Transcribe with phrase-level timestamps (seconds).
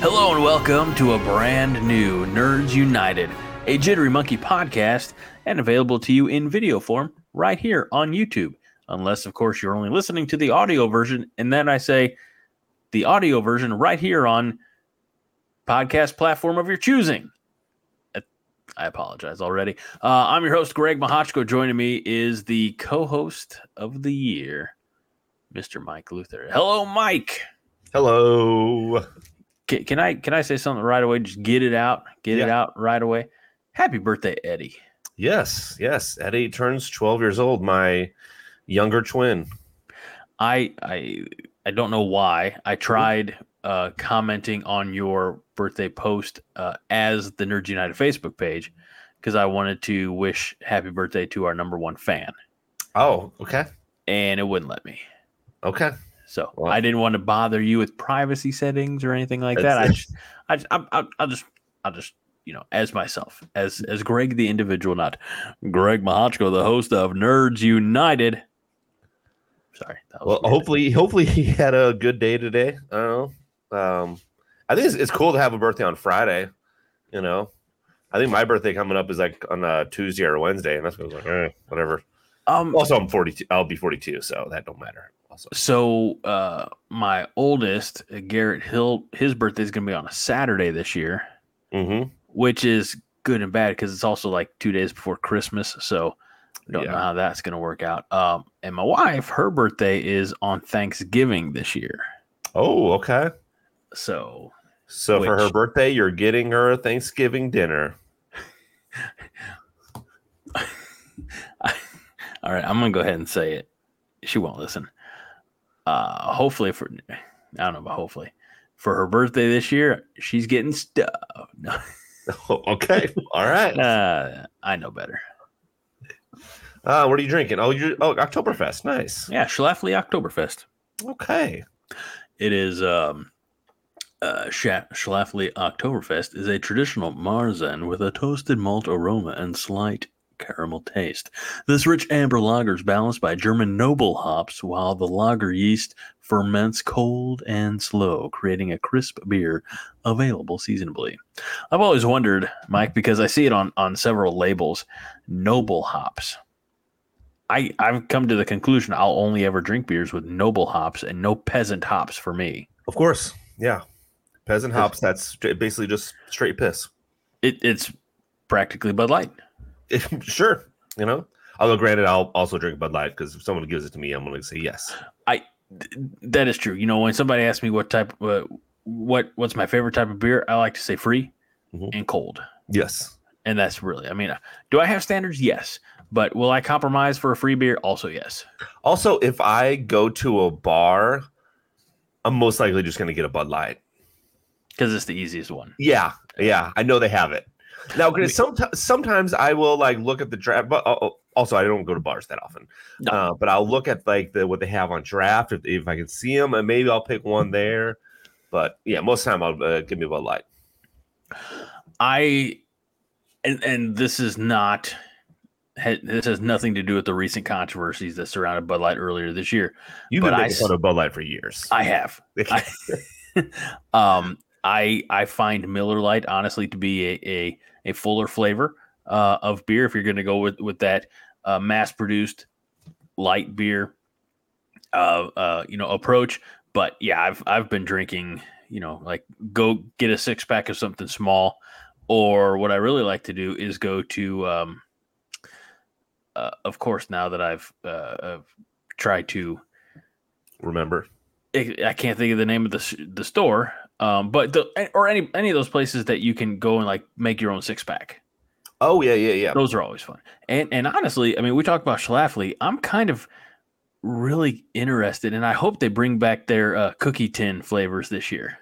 [0.00, 3.30] Hello and welcome to a brand new Nerds United,
[3.66, 5.14] a Jittery Monkey podcast,
[5.46, 8.52] and available to you in video form right here on YouTube.
[8.88, 12.14] Unless, of course, you're only listening to the audio version, and then I say
[12.90, 14.58] the audio version right here on
[15.66, 17.30] podcast platform of your choosing.
[18.14, 18.20] Uh,
[18.76, 19.76] I apologize already.
[20.02, 21.46] Uh, I'm your host, Greg Mahochko.
[21.46, 24.76] Joining me is the co-host of the year,
[25.54, 25.82] Mr.
[25.82, 26.50] Mike Luther.
[26.52, 27.40] Hello, Mike.
[27.94, 29.06] Hello.
[29.66, 31.18] Can, can I can I say something right away?
[31.20, 33.26] Just get it out, get it out right away.
[33.72, 34.76] Happy birthday, Eddie.
[35.16, 36.18] Yes, yes.
[36.20, 38.10] Eddie turns 12 years old, my
[38.66, 39.46] younger twin.
[40.38, 41.24] I I
[41.64, 42.56] I don't know why.
[42.64, 48.72] I tried uh, commenting on your birthday post uh, as the Nerds United Facebook page
[49.20, 52.30] because I wanted to wish happy birthday to our number one fan,
[52.94, 53.64] Oh, okay.
[54.06, 55.00] and it wouldn't let me.
[55.64, 55.90] Okay.
[56.26, 59.78] So I didn't want to bother you with privacy settings or anything like that.
[59.78, 60.12] I just,
[60.48, 61.44] I, just- I, I, I'll just,
[61.84, 65.16] I'll just, you know, as myself, as as Greg the individual, not
[65.70, 68.42] Greg Mahochko, the host of Nerds United.
[69.74, 69.96] Sorry.
[70.12, 70.52] That was Well, weird.
[70.52, 72.76] hopefully, hopefully he had a good day today.
[72.90, 73.32] I don't
[73.72, 73.78] know.
[73.78, 74.20] Um,
[74.68, 76.48] I think it's, it's cool to have a birthday on Friday.
[77.12, 77.50] You know,
[78.10, 80.98] I think my birthday coming up is like on a Tuesday or Wednesday, and that's
[80.98, 82.02] what I was like, eh, whatever.
[82.48, 82.74] Um.
[82.74, 83.44] Also, I'm 42.
[83.50, 85.12] I'll be 42, so that don't matter.
[85.52, 90.12] So, uh, my oldest uh, Garrett Hill, his birthday is going to be on a
[90.12, 91.22] Saturday this year,
[91.72, 92.08] mm-hmm.
[92.28, 95.76] which is good and bad because it's also like two days before Christmas.
[95.80, 96.16] So,
[96.70, 98.10] don't know how that's going to work out.
[98.12, 102.00] Um, and my wife, her birthday is on Thanksgiving this year.
[102.54, 103.30] Oh, okay.
[103.94, 104.52] So,
[104.86, 107.94] So for her birthday, you're getting her a Thanksgiving dinner.
[112.42, 113.68] all right, I'm going to go ahead and say it.
[114.24, 114.88] She won't listen.
[115.86, 117.16] Uh, hopefully, for I
[117.64, 118.32] don't know, but hopefully
[118.76, 121.10] for her birthday this year, she's getting stuff.
[121.58, 121.78] No,
[122.66, 123.08] okay.
[123.32, 123.78] All right.
[123.78, 125.20] uh, I know better.
[126.84, 127.58] Uh, what are you drinking?
[127.58, 128.84] Oh, you oh Oktoberfest.
[128.84, 129.28] Nice.
[129.30, 130.66] Yeah, Schlafly Oktoberfest.
[131.02, 131.64] Okay.
[132.38, 133.30] It is um,
[134.22, 140.06] uh, Schlafly Oktoberfest is a traditional Marzen with a toasted malt aroma and slight
[140.38, 141.30] caramel taste.
[141.66, 146.82] This rich amber lager is balanced by German noble hops, while the lager yeast ferments
[146.82, 149.62] cold and slow, creating a crisp beer
[150.04, 151.18] available seasonably.
[151.70, 154.84] I've always wondered, Mike, because I see it on on several labels,
[155.28, 156.36] noble hops.
[157.48, 161.22] I, I've come to the conclusion I'll only ever drink beers with noble hops and
[161.22, 162.68] no peasant hops for me.
[162.88, 163.32] Of course.
[163.58, 163.82] Yeah.
[164.46, 165.00] Peasant hops.
[165.00, 166.88] That's basically just straight piss.
[167.42, 167.92] It, it's
[168.48, 169.30] practically Bud Light.
[170.22, 170.70] sure.
[170.96, 171.26] You know.
[171.58, 174.24] Although, granted, I'll also drink Bud Light because if someone gives it to me, I'm
[174.24, 174.94] going to say yes.
[175.26, 176.74] Th- That is true.
[176.74, 178.42] You know, when somebody asks me what type, uh,
[178.84, 181.32] what what's my favorite type of beer, I like to say free
[181.74, 181.90] Mhm.
[181.94, 183.18] and cold, Yes.
[183.44, 184.08] and that's really.
[184.08, 184.32] I mean,
[184.70, 185.40] do I have standards?
[185.40, 185.80] Yes,
[186.12, 187.78] but will I compromise for a free beer?
[187.82, 188.44] Also, yes.
[188.84, 191.24] Also, if I go to a bar,
[192.24, 193.80] I'm most likely just going to get a Bud Light.
[194.68, 195.74] Because it's the easiest one.
[195.78, 196.12] Yeah.
[196.38, 196.70] Yeah.
[196.76, 197.46] I know they have it.
[197.96, 201.64] Now, because sometimes sometimes I will like look at the draft, but uh, also I
[201.64, 202.66] don't go to bars that often.
[203.00, 203.12] No.
[203.12, 205.96] Uh, but I'll look at like the what they have on draft if, if I
[205.96, 207.98] can see them, and maybe I'll pick one there.
[208.50, 210.42] But yeah, most of the time I'll uh, give me a Bud Light.
[212.00, 212.60] I,
[213.44, 214.94] and and this is not.
[216.02, 219.52] This has nothing to do with the recent controversies that surrounded Bud Light earlier this
[219.52, 219.74] year.
[220.10, 221.66] You've been making fun of Bud Light for years.
[221.70, 222.18] I have.
[222.50, 222.64] I,
[223.92, 229.38] um, I I find Miller Lite honestly to be a a, a fuller flavor uh,
[229.40, 229.86] of beer.
[229.86, 231.06] If you're going to go with with that
[231.44, 232.46] uh, mass produced
[233.16, 233.94] light beer,
[234.92, 236.40] uh, uh, you know, approach.
[236.74, 238.42] But yeah, I've I've been drinking.
[238.68, 241.58] You know, like go get a six pack of something small,
[242.08, 244.46] or what I really like to do is go to.
[244.46, 244.82] Um,
[246.34, 248.54] uh, of course, now that I've uh, I've
[248.98, 249.60] tried to
[250.62, 251.06] Remember?
[251.54, 255.08] I I can't think of the name of the the store, um, but the or
[255.08, 257.82] any any of those places that you can go and like make your own six
[257.84, 258.22] pack.
[258.80, 259.54] Oh yeah, yeah, yeah.
[259.54, 260.20] Those are always fun.
[260.48, 262.54] And and honestly, I mean, we talked about Schlafly.
[262.60, 263.26] I'm kind of
[264.02, 268.58] really interested, and I hope they bring back their uh, cookie tin flavors this year.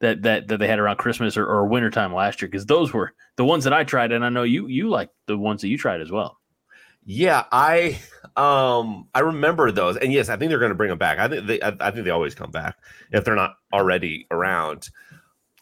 [0.00, 3.14] that that that they had around Christmas or, or wintertime last year because those were
[3.36, 5.78] the ones that I tried, and I know you you like the ones that you
[5.78, 6.38] tried as well.
[7.08, 7.98] Yeah, I
[8.36, 11.18] um I remember those, and yes, I think they're going to bring them back.
[11.18, 12.76] I think they I, I think they always come back
[13.12, 14.90] if they're not already around.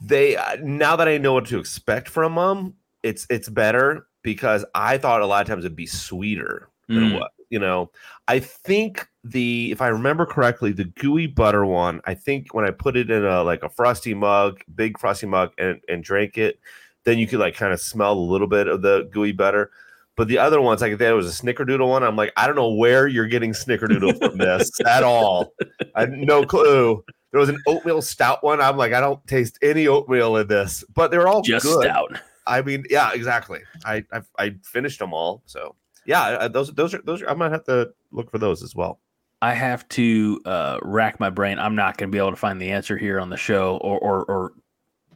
[0.02, 4.64] They uh, now that I know what to expect from them, it's it's better because
[4.74, 7.20] I thought a lot of times it'd be sweeter than Mm.
[7.20, 7.90] what you know.
[8.26, 12.00] I think the if I remember correctly, the gooey butter one.
[12.06, 15.52] I think when I put it in a like a frosty mug, big frosty mug,
[15.58, 16.58] and and drank it,
[17.04, 19.70] then you could like kind of smell a little bit of the gooey butter.
[20.16, 22.04] But the other ones, like if there was a snickerdoodle one.
[22.04, 25.52] I'm like, I don't know where you're getting snickerdoodle from this at all.
[25.96, 27.04] I had no clue.
[27.32, 28.60] There was an oatmeal stout one.
[28.60, 31.82] I'm like, I don't taste any oatmeal in this, but they're all Just good.
[31.84, 32.20] stout.
[32.46, 33.60] I mean, yeah, exactly.
[33.84, 35.74] I I, I finished them all, so
[36.06, 37.28] yeah, those those are those are.
[37.30, 39.00] I might have to look for those as well.
[39.42, 41.58] I have to uh, rack my brain.
[41.58, 43.98] I'm not going to be able to find the answer here on the show or,
[43.98, 44.52] or or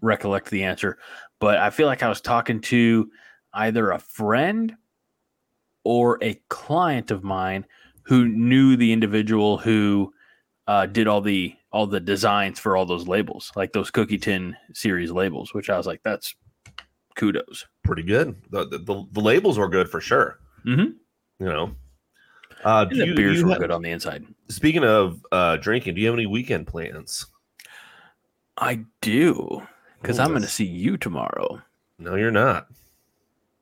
[0.01, 0.99] recollect the answer,
[1.39, 3.11] but I feel like I was talking to
[3.55, 4.75] either a friend
[5.89, 7.65] or a client of mine
[8.03, 10.13] who knew the individual who
[10.67, 14.55] uh, did all the all the designs for all those labels, like those Cookie Tin
[14.75, 15.55] series labels.
[15.55, 16.35] Which I was like, that's
[17.15, 17.65] kudos.
[17.85, 18.37] Pretty good.
[18.51, 20.39] The the, the, labels were good for sure.
[20.67, 20.93] Mhm.
[21.41, 21.75] You know.
[22.65, 24.27] Uh, do And the you- beers you were have- good on the inside.
[24.51, 27.25] Speaking of uh, drinking, do you have any weekend plans?
[28.59, 29.63] I do
[30.03, 31.63] because I'm going to see you tomorrow.
[31.99, 32.67] No, you're not.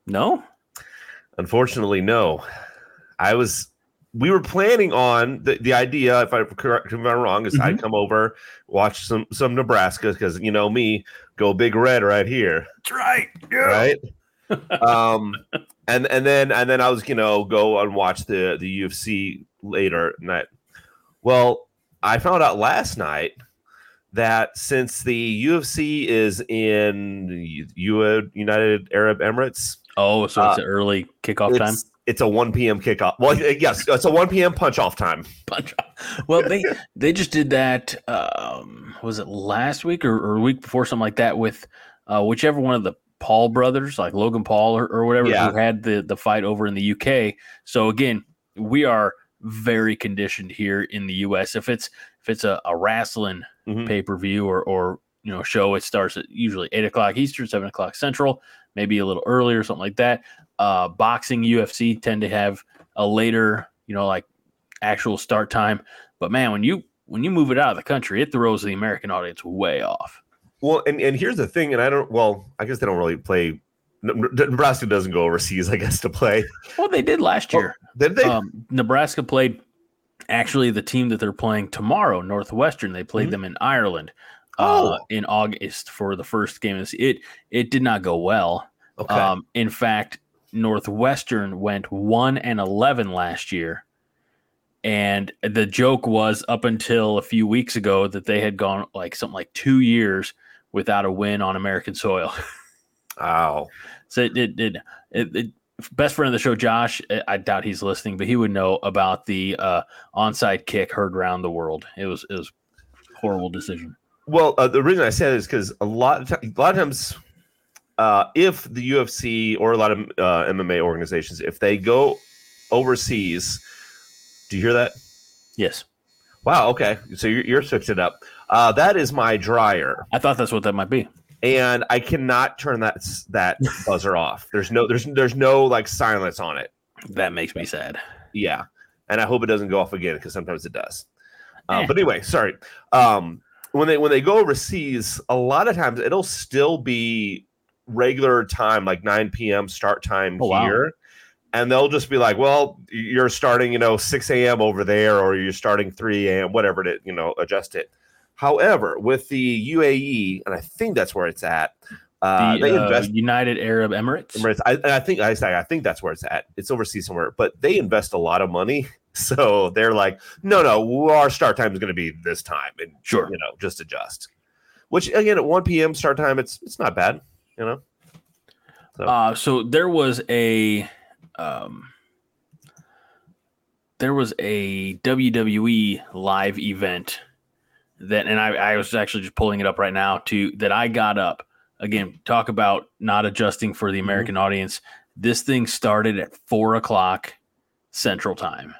[0.07, 0.43] No.
[1.37, 2.43] Unfortunately, no.
[3.19, 3.69] I was.
[4.13, 6.21] We were planning on the, the idea.
[6.21, 8.35] If I correct, if I'm wrong, is I'd come over,
[8.67, 11.05] watch some some Nebraska because you know me,
[11.35, 13.27] go big red right here, That's right.
[13.51, 13.97] right?
[14.81, 15.35] um,
[15.87, 19.45] and and then and then I was you know go and watch the the UFC
[19.61, 20.47] later night.
[21.21, 21.67] Well,
[22.01, 23.33] I found out last night
[24.13, 27.27] that since the UFC is in
[27.75, 31.73] U- United Arab Emirates, Oh, so it's Uh, an early kickoff time.
[31.73, 32.79] it's, it's a 1 p.m.
[32.79, 33.15] kickoff.
[33.19, 34.53] Well, yes, it's a 1 p.m.
[34.53, 35.25] punch off time.
[35.47, 36.21] Punch off.
[36.27, 36.63] Well, they
[36.95, 37.95] they just did that.
[38.07, 41.67] Um, was it last week or, or a week before, something like that, with
[42.07, 45.49] uh, whichever one of the Paul brothers, like Logan Paul or, or whatever, Yeah.
[45.51, 47.33] who had the the fight over in the UK.
[47.65, 48.23] So again,
[48.55, 51.55] we are very conditioned here in the U.S.
[51.55, 51.89] If it's
[52.21, 53.87] if it's a, a wrestling Mhm.
[53.87, 57.47] pay per view or or you know show, it starts at usually eight o'clock Eastern,
[57.47, 58.41] seven o'clock Central,
[58.75, 60.23] maybe a little earlier, or something like that.
[60.59, 62.63] Uh, boxing, UFC tend to have
[62.95, 64.25] a later, you know, like
[64.81, 65.81] actual start time.
[66.19, 68.73] But man, when you when you move it out of the country, it throws the
[68.73, 70.21] American audience way off.
[70.61, 73.15] Well, and, and here's the thing, and I don't, well, I guess they don't really
[73.15, 73.61] play.
[74.03, 76.43] Nebraska doesn't go overseas, I guess, to play.
[76.77, 77.75] Well, they did last year.
[77.97, 78.23] Did they?
[78.23, 79.61] Um, Nebraska played
[80.29, 82.91] actually the team that they're playing tomorrow, Northwestern.
[82.91, 83.31] They played Mhm.
[83.31, 84.11] them in Ireland
[84.59, 84.93] Oh.
[84.93, 86.75] uh, in August for the first game.
[86.77, 87.17] of the se- It
[87.51, 88.67] it did not go well.
[88.97, 89.13] okay.
[89.13, 90.19] Um, in fact,
[90.53, 93.85] Northwestern went one and eleven last year,
[94.83, 99.15] and the joke was up until a few weeks ago that they had gone like
[99.15, 100.33] something like two years
[100.71, 102.33] without a win on American soil.
[103.19, 103.67] wow.
[104.07, 104.75] so it it, it,
[105.11, 105.51] it, it
[105.91, 107.01] best friend of the show, Josh.
[107.11, 109.81] I- I doubt he's listening, but he would know about the uh,
[110.15, 111.85] onside kick heard around the world.
[111.97, 112.51] It was it was
[113.15, 113.95] horrible decision.
[114.27, 116.77] Well, uh, the reason I said it is because a lot of a lot of
[116.77, 117.15] times,
[117.97, 122.17] uh, if the UFC or a lot of uh, MMA organizations, if they go
[122.71, 123.63] overseas,
[124.49, 124.91] do you hear that?
[125.55, 125.85] Yes,
[126.43, 126.69] Wow.
[126.69, 126.97] Okay.
[127.15, 128.23] So you're, you're switched it up.
[128.49, 131.07] Uh, that is my dryer, I thought that's what that might be.
[131.43, 132.97] and I cannot turn that
[133.29, 134.47] that buzzer off.
[134.53, 136.71] There's no there's there's no like silence on it.
[137.09, 137.99] That makes me sad.
[138.33, 138.65] Yeah,
[139.09, 141.05] and I hope it doesn't go off again because sometimes it does.
[141.69, 141.85] Uh, Eh.
[141.87, 142.55] But anyway, sorry.
[142.93, 147.45] Um, when they when they go overseas, a lot of times it'll still be
[147.87, 149.67] regular time, like 9 p.m.
[149.67, 150.63] start time Oh, wow.
[150.65, 150.91] here.
[151.53, 154.61] And they'll just be like, well, you're starting, you know, 6 a.m.
[154.61, 157.89] over there, or you're starting 3 a.m., whatever it, you know, adjust it.
[158.35, 161.71] However, with the UAE, and I think that's where it's at,
[162.21, 164.37] uh, the they uh, invest United Arab Emirates.
[164.37, 164.59] Emirates.
[164.65, 166.45] I, I think I I think that's where it's at.
[166.55, 171.09] It's overseas somewhere, but they invest a lot of money, so they're like, no, no,
[171.09, 173.29] our start time is going to be this time, and Sure.
[173.31, 174.29] you know, just adjust.
[174.89, 175.93] Which again, at one p.m.
[175.93, 177.21] start time, it's it's not bad,
[177.57, 177.81] you know.
[178.95, 180.89] So Uh, so there was a
[181.37, 181.89] um,
[183.99, 187.19] there was a WWE live event
[187.99, 190.87] that, and I, I was actually just pulling it up right now to that I
[190.87, 191.46] got up
[191.79, 192.19] again.
[192.25, 194.81] Talk about not adjusting for the American audience.
[195.15, 197.33] This thing started at four o'clock
[197.91, 198.75] Central Time,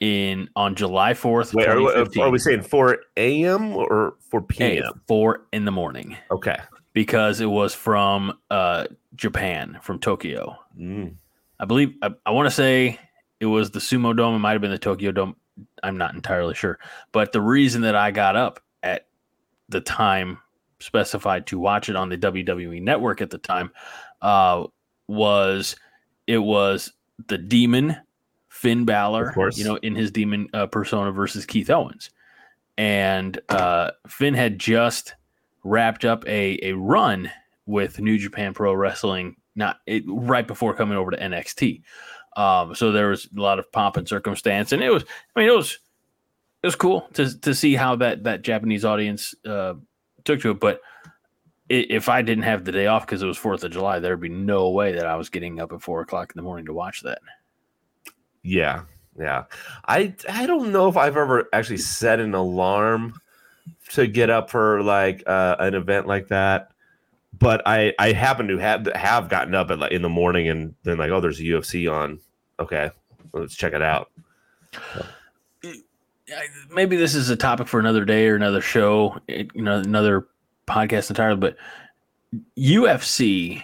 [0.00, 3.76] in on July fourth, Wait, are, we- 2015, are we saying 4 a.m.
[3.76, 5.00] or 4 at p.m.?
[5.06, 6.56] four in the morning Okay.
[6.92, 10.56] because it was from uh, Japan, from Tokyo.
[10.76, 11.14] Mm.
[11.60, 12.98] I believe I, I want to say
[13.38, 14.34] it was the Sumo Dome.
[14.34, 15.36] It might have been the Tokyo Dome.
[15.84, 16.80] I'm not entirely sure.
[17.12, 19.06] But the reason that I got up at
[19.68, 20.38] the time
[20.82, 23.70] specified to watch it on the WWE network at the time
[24.20, 24.64] uh,
[25.08, 25.76] was
[26.26, 26.92] it was
[27.28, 27.96] the Demon
[28.48, 32.10] Finn Balor, you know, in his Demon uh, persona versus Keith Owens,
[32.76, 35.14] and uh, Finn had just
[35.64, 37.30] wrapped up a a run
[37.66, 41.82] with New Japan Pro Wrestling, not it, right before coming over to NXT.
[42.36, 45.04] Um, so there was a lot of pomp and circumstance, and it was,
[45.36, 45.78] I mean, it was,
[46.62, 49.74] it was cool to to see how that that Japanese audience uh,
[50.24, 50.60] took to it.
[50.60, 50.80] But
[51.68, 54.28] if I didn't have the day off because it was Fourth of July, there'd be
[54.28, 57.02] no way that I was getting up at four o'clock in the morning to watch
[57.02, 57.20] that.
[58.42, 58.82] Yeah.
[59.18, 59.44] Yeah.
[59.86, 63.14] I I don't know if I've ever actually set an alarm
[63.90, 66.70] to get up for like uh, an event like that.
[67.38, 70.74] But I I happen to have have gotten up at like in the morning and
[70.82, 72.20] then like oh there's a UFC on.
[72.58, 72.90] Okay.
[73.32, 74.10] Let's check it out.
[74.74, 75.04] I-
[76.70, 80.26] maybe this is a topic for another day or another show, you know, another
[80.66, 81.36] podcast entirely.
[81.40, 81.56] But
[82.58, 83.62] UFC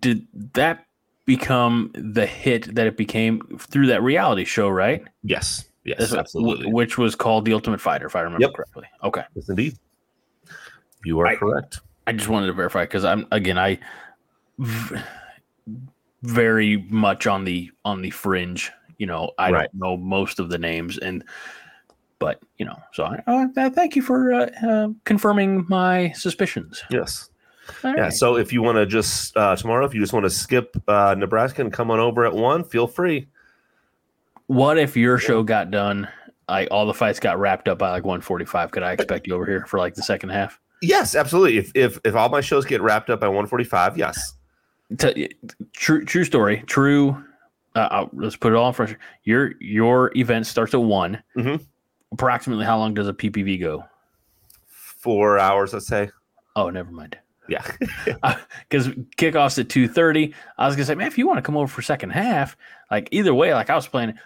[0.00, 0.86] did that
[1.26, 5.02] become the hit that it became through that reality show, right?
[5.22, 5.64] Yes.
[5.84, 6.70] Yes, That's uh, absolutely.
[6.70, 8.54] wh- which was called The Ultimate Fighter, if I remember Yep.
[8.54, 8.84] correctly.
[9.02, 9.76] Okay, yes, indeed.
[11.04, 11.80] You are I- correct.
[12.06, 13.78] I just wanted to verify because I'm again I
[14.58, 14.96] v-
[16.22, 18.70] very much on the on the fringe.
[18.98, 19.68] You know, I Right.
[19.72, 21.24] don't know most of the names, and
[22.24, 26.82] but you know, so I, uh, thank you for uh, uh, confirming my suspicions.
[26.90, 27.28] Yes.
[27.84, 28.00] All Yeah.
[28.04, 28.12] right.
[28.14, 31.14] So if you want to just uh, tomorrow, if you just want to skip uh,
[31.18, 33.26] Nebraska and come on over at one, feel free.
[34.46, 36.08] What if your show got done?
[36.48, 38.70] I all the fights got wrapped up by like 145.
[38.70, 40.58] Could I expect you over here for like the second half?
[40.80, 41.58] Yes, absolutely.
[41.58, 44.34] If if if all my shows get wrapped up by 145, yes.
[44.98, 45.28] T-
[45.74, 46.62] true, true story.
[46.66, 47.22] True.
[47.74, 48.96] Uh, let's put it all in front.
[49.24, 51.22] Your your event starts at one.
[51.36, 51.64] Mhm.
[52.14, 53.84] Approximately how long does a PPV go?
[54.66, 56.10] Four hours, let's say.
[56.56, 57.18] Oh, never mind.
[57.48, 57.64] Yeah.
[58.68, 60.34] Because kickoffs at two thirty.
[60.56, 62.56] I was gonna say, man, if you want to come over for second half,
[62.90, 64.16] like either way, like I was planning.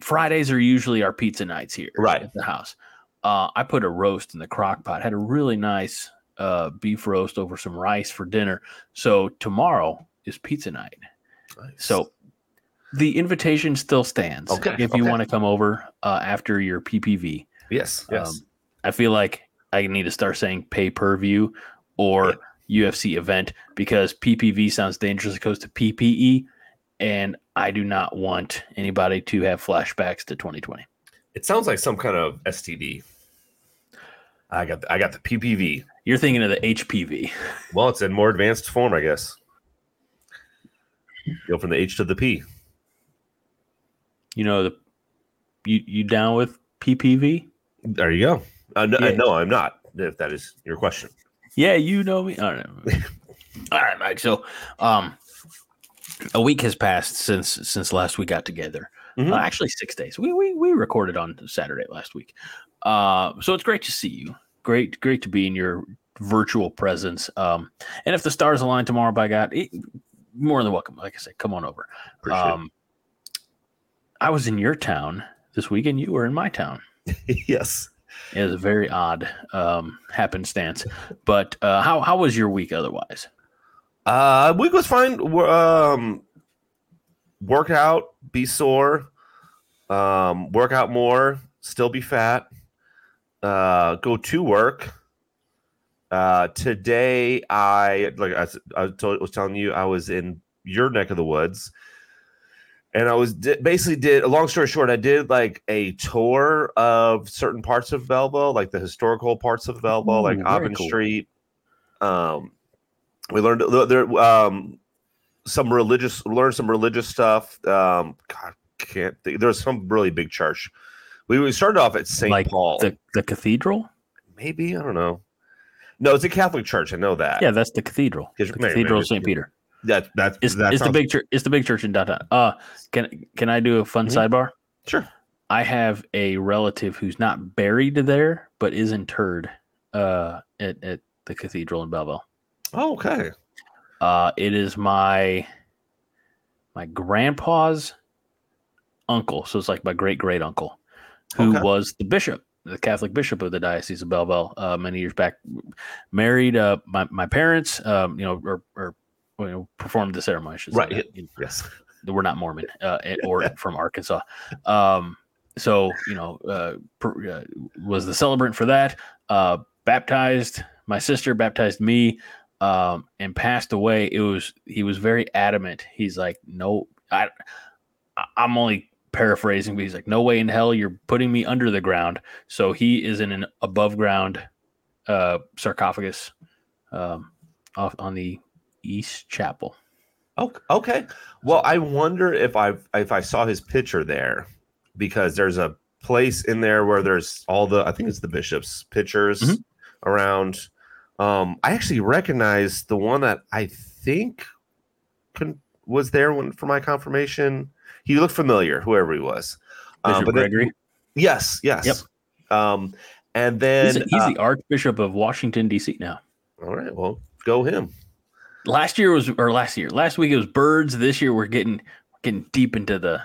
[0.00, 2.22] Fridays are usually our pizza nights here, Right.
[2.22, 2.76] at the house.
[3.24, 5.02] Uh, I put a roast in the crock pot.
[5.02, 6.08] Had a really nice
[6.38, 8.62] uh, beef roast over some rice for dinner.
[8.92, 10.96] So tomorrow is pizza night.
[11.78, 12.12] So
[12.94, 14.50] the invitation still stands.
[14.50, 15.10] Okay, If you okay.
[15.10, 18.28] want to come over uh, after your PPV, yes, yes.
[18.28, 18.34] um,
[18.84, 19.42] I feel like
[19.72, 21.52] I need to start saying pay per view
[21.96, 22.34] or
[22.70, 25.36] UFC event because PPV sounds dangerous.
[25.36, 26.44] It goes to PPE,
[27.00, 30.86] and I do not want anybody to have flashbacks to 2020.
[31.34, 33.02] it sounds like some kind of STD.
[34.50, 35.84] I got the, I got the PPV.
[36.04, 37.30] You're thinking of the HPV.
[37.74, 39.36] Well, it's in more advanced form, I guess.
[41.48, 42.42] Go from the H to the P.
[44.38, 44.76] You know the
[45.66, 47.48] you you down with PPV?
[47.82, 48.42] There you go.
[48.76, 49.16] Uh, no, Yeah.
[49.16, 49.80] no, I'm not.
[49.96, 51.10] If that is your question.
[51.56, 52.38] Yeah, you know me.
[52.38, 52.66] All right,
[53.72, 54.20] all right, Mike.
[54.20, 54.44] So,
[54.78, 55.18] um,
[56.34, 58.90] a week has passed since since last we got together.
[59.18, 59.32] Mhm.
[59.32, 60.20] Uh, actually, six days.
[60.20, 62.32] We we we recorded on Saturday last week.
[62.82, 64.36] Uh, so it's great to see you.
[64.62, 65.82] Great, great to be in your
[66.20, 67.28] virtual presence.
[67.36, 67.72] Um,
[68.06, 69.70] and if the stars align tomorrow, by God, it,
[70.32, 70.94] more than welcome.
[70.94, 71.88] Like I said, come on over.
[72.20, 72.70] Appreciate Um,
[74.20, 75.22] I was in your town
[75.54, 76.80] this week, and you were in my town.
[77.48, 77.90] yes.
[78.34, 80.84] It was a very odd um, happenstance.
[81.24, 83.28] But uh, how how was your week otherwise?
[84.04, 85.20] Uh, week was fine.
[85.20, 86.22] Um,
[87.40, 89.10] work out, be sore,
[89.88, 92.48] um, work out more, still be fat.
[93.42, 94.94] Uh, go to work.
[96.10, 98.46] Uh, today I like I,
[98.76, 101.70] I told, was telling you I was in your neck of the woods,
[102.94, 104.24] and I was di- basically did.
[104.24, 108.70] A long story short, I did like a tour of certain parts of Belleville, like
[108.70, 110.86] the historical parts of Belleville, Ooh, like Auburn cool.
[110.88, 111.28] Street.
[112.00, 112.52] Um,
[113.32, 114.78] we learned there um
[115.46, 120.70] some religious learned some religious stuff um god can't think there's some really big church
[121.26, 123.88] we, we started off at st Like paul The the cathedral?
[124.36, 125.20] maybe i don't know
[126.00, 128.32] no it's a catholic church i know that Yeah, that's the cathedral.
[128.38, 129.24] The cathedral of St.
[129.24, 129.52] Peter.
[129.84, 131.26] That that It's, that it's the big church.
[131.30, 132.18] It's the big church in downtown.
[132.30, 132.52] Uh,
[132.92, 134.14] can can I do a fun Mhm.
[134.30, 134.48] sidebar?
[134.86, 135.08] sure
[135.50, 139.48] I have a relative who's not buried there, but is interred
[139.94, 142.22] uh, at at the cathedral in Belleville.
[142.74, 143.30] oh, okay
[144.00, 145.46] Uh, it is my
[146.74, 147.94] my grandpa's
[149.08, 150.78] uncle, so it's like my great great uncle,
[151.36, 151.60] who Okay.
[151.62, 155.34] was the bishop, the Catholic bishop of the Diocese of Belleville, uh, many years back.
[156.12, 158.94] Married uh, my my parents, um, you know, or, or
[159.38, 160.54] you know, performed the ceremony.
[160.54, 160.90] I should say Right.
[160.90, 161.16] that.
[161.16, 161.68] You know, Yes.
[162.06, 164.20] we're not Mormon uh, and- or from Arkansas.
[164.66, 165.16] Um,
[165.56, 167.44] so you know, uh, per, uh,
[167.84, 168.96] was the celebrant for that.
[169.28, 172.18] Uh, baptized my sister, baptized me,
[172.60, 174.08] um, and passed away.
[174.10, 175.86] It was he was very adamant.
[175.92, 177.30] He's like, no, I-
[178.36, 181.80] I'm only paraphrasing, but he's like, no way in hell you're putting me under the
[181.80, 182.20] ground.
[182.48, 184.42] So he is in an above ground
[185.06, 186.32] uh, sarcophagus
[186.92, 187.30] um,
[187.76, 188.38] off on the
[188.82, 189.76] East Chapel.
[190.38, 190.60] Okay.
[190.70, 191.06] Okay.
[191.42, 194.46] Well, I wonder if I if I saw his picture there
[194.96, 198.84] because there's a place in there where there's all the I think it's the bishop's
[198.84, 199.62] pictures Mhm.
[200.06, 200.60] around.
[201.18, 204.46] Um, I actually recognize the one that I think
[205.34, 207.70] con- was there when for my confirmation.
[208.04, 209.58] He looked familiar, whoever he was.
[210.04, 210.72] Um, Bishop but then- Gregory.
[211.16, 211.84] yes, yes.
[211.84, 211.96] Yep.
[212.56, 212.94] Um,
[213.34, 215.96] and then He's, he's uh, the Archbishop of Washington D.C.
[216.00, 216.20] now.
[216.62, 216.94] all right.
[216.94, 217.92] Well, go him.
[218.68, 220.98] Last year was, or last year, last week it was birds.
[220.98, 221.80] This year we're getting
[222.22, 223.22] getting deep into the.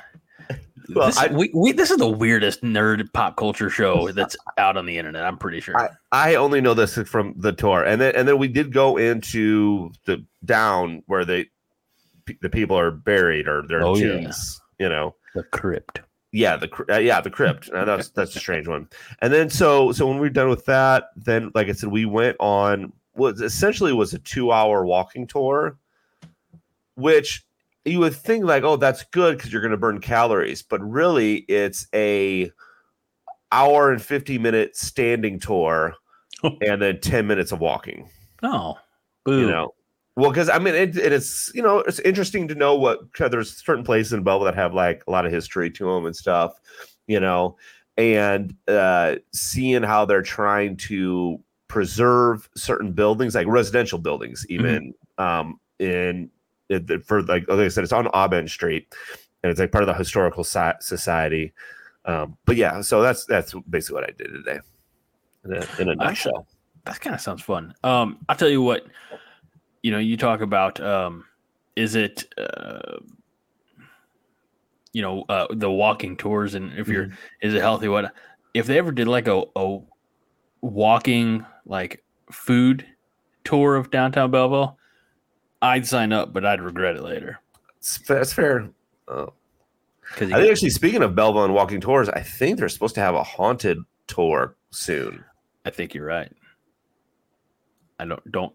[0.93, 4.75] Well, this, I- we, we, this is the weirdest nerd pop culture show that's out
[4.75, 5.23] on the internet.
[5.23, 5.79] I'm pretty sure.
[5.79, 8.97] I, I only know this from the tour, and then and then we did go
[8.97, 11.47] into the down where they
[12.41, 14.29] the people are buried or their Oh, yeah.
[14.77, 16.01] You know, the crypt.
[16.33, 17.69] yeah, the uh, yeah the crypt.
[17.69, 18.89] Uh, that's that's a strange one.
[19.21, 22.03] And then so so when we are done with that, then like I said, we
[22.05, 25.77] went on what essentially was a two hour walking tour,
[26.95, 27.45] which
[27.85, 31.37] you would think like, oh, that's good because you're going to burn calories, but really
[31.47, 32.51] it's a
[33.51, 35.93] hour and 50 minute standing tour
[36.43, 38.09] and then 10 minutes of walking.
[38.41, 38.77] Oh,
[39.25, 39.41] boo.
[39.41, 39.73] you know?
[40.15, 43.57] Well because i mean it, it is you know it's interesting to know what there's
[43.65, 46.53] certain places in Belleville that have like a lot of history to them and stuff
[47.07, 47.57] you know?
[47.97, 55.59] And uh seeing how they're trying to preserve certain buildings like residential buildings even um
[55.79, 56.29] in
[56.69, 58.93] it, it- for like like i said it's on Auburn street
[59.43, 61.53] and it's like part of the historical Soci- society
[62.05, 64.59] um but yeah so that's that's basically what i did today
[65.45, 66.45] in a, in a nutshell
[66.85, 67.73] that kind of sounds fun.
[67.85, 68.85] Um, I'll tell you what.
[69.83, 71.23] You know, you talk about um,
[71.77, 72.97] is it uh,
[74.91, 77.09] you know uh, the walking tours and if you're
[77.41, 77.87] is it healthy?
[77.87, 78.13] What
[78.53, 79.79] if they ever did like a, a
[80.63, 82.85] walking like food
[83.43, 84.77] tour of downtown Belleville?
[85.61, 87.39] I'd sign up, but I'd regret it later
[88.07, 88.69] That's fair.
[89.05, 93.01] Because I think actually, speaking of Belleville and walking tours, I think they're supposed to
[93.01, 95.23] have a haunted tour soon.
[95.65, 96.31] I think you're right.
[97.99, 98.53] I don't don't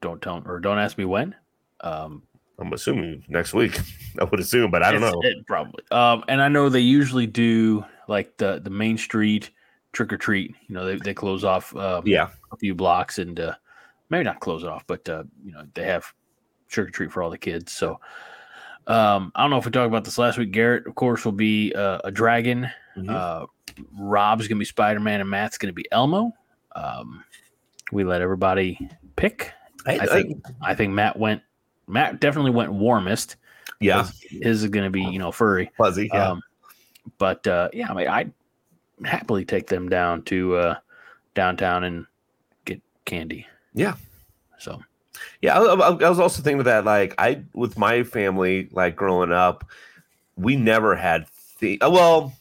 [0.00, 1.34] don't tell or don't ask me when.
[1.80, 2.22] Um,
[2.58, 3.80] I'm assuming next week.
[4.20, 5.20] I would assume, but I don't know.
[5.22, 5.84] it probably.
[5.90, 9.50] Um, and I know they usually do like the the main street
[9.92, 10.54] trick or treat.
[10.68, 13.54] You know, they they close off um, Yeah, a few blocks and uh,
[14.10, 16.12] maybe not close it off, but uh, you know they have
[16.68, 17.72] trick or treat for all the kids.
[17.72, 18.00] So
[18.86, 20.50] um, I don't know if we talked about this last week.
[20.50, 22.68] Garrett, of course, will be uh, a dragon.
[22.96, 23.10] Mhm.
[23.10, 23.46] Uh,
[23.96, 26.32] Rob's gonna be Spider Man, and Matt's gonna be Elmo.
[26.74, 27.24] Um,
[27.92, 29.52] we let everybody pick.
[29.86, 31.42] I think I think Matt went.
[31.86, 33.36] Matt definitely went warmest.
[33.80, 35.70] yeah, His is going to be, you know, furry.
[35.78, 36.10] fuzzy.
[36.12, 36.42] Yeah, Um,
[37.16, 38.32] but uh, yeah, I mean, I'd
[39.04, 40.74] happily take them down to uh,
[41.34, 42.06] downtown and
[42.64, 43.46] get candy.
[43.74, 43.94] Yeah.
[44.58, 44.82] So
[45.42, 45.58] yeah.
[45.58, 49.64] I, I- I was also thinking that, like, I with my family, like growing up,
[50.36, 51.26] we never had
[51.60, 51.80] the.
[51.80, 52.32] uh, Well,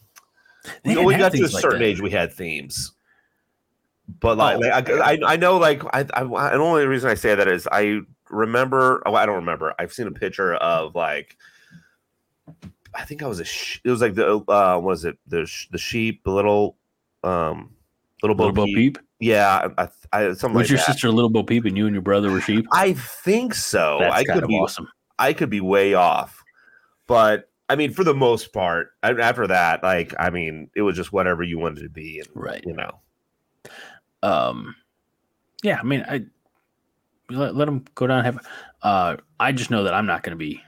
[0.84, 2.92] They we, we got to a things like certain age, we had themes.
[4.20, 7.16] But like, Oh, like, I, I, I know, like, I, I, the only reason I
[7.16, 9.04] say that is I remember.
[9.06, 9.74] Oh, I don't remember.
[9.78, 11.36] I've seen a picture of like,
[12.98, 13.46] I think I was a.
[13.46, 14.42] Sh- it was like the uh,
[14.76, 15.18] what was it?
[15.28, 16.76] The sh- the sheep, the little,
[17.24, 17.74] um,
[18.24, 18.76] little Bo Little Bo Peep.
[18.76, 18.98] Peep.
[19.20, 20.86] Yeah, I, I, something Was like your that.
[20.88, 22.66] sister Little Bo Peep and you and your brother were sheep?
[22.72, 23.98] I think so.
[24.00, 24.56] That's I could be.
[24.56, 24.88] awesome.
[25.20, 26.44] I could be way off,
[27.08, 30.96] but I mean, for the most part, I, after that, like, I mean, it was
[30.96, 32.64] just whatever you wanted to be, and Right.
[32.66, 33.00] you know.
[34.24, 34.76] Um,
[35.64, 36.26] yeah, I mean, I
[37.30, 38.48] let, let them go down and have.
[38.84, 40.62] Uh, I just know that I'm not going to be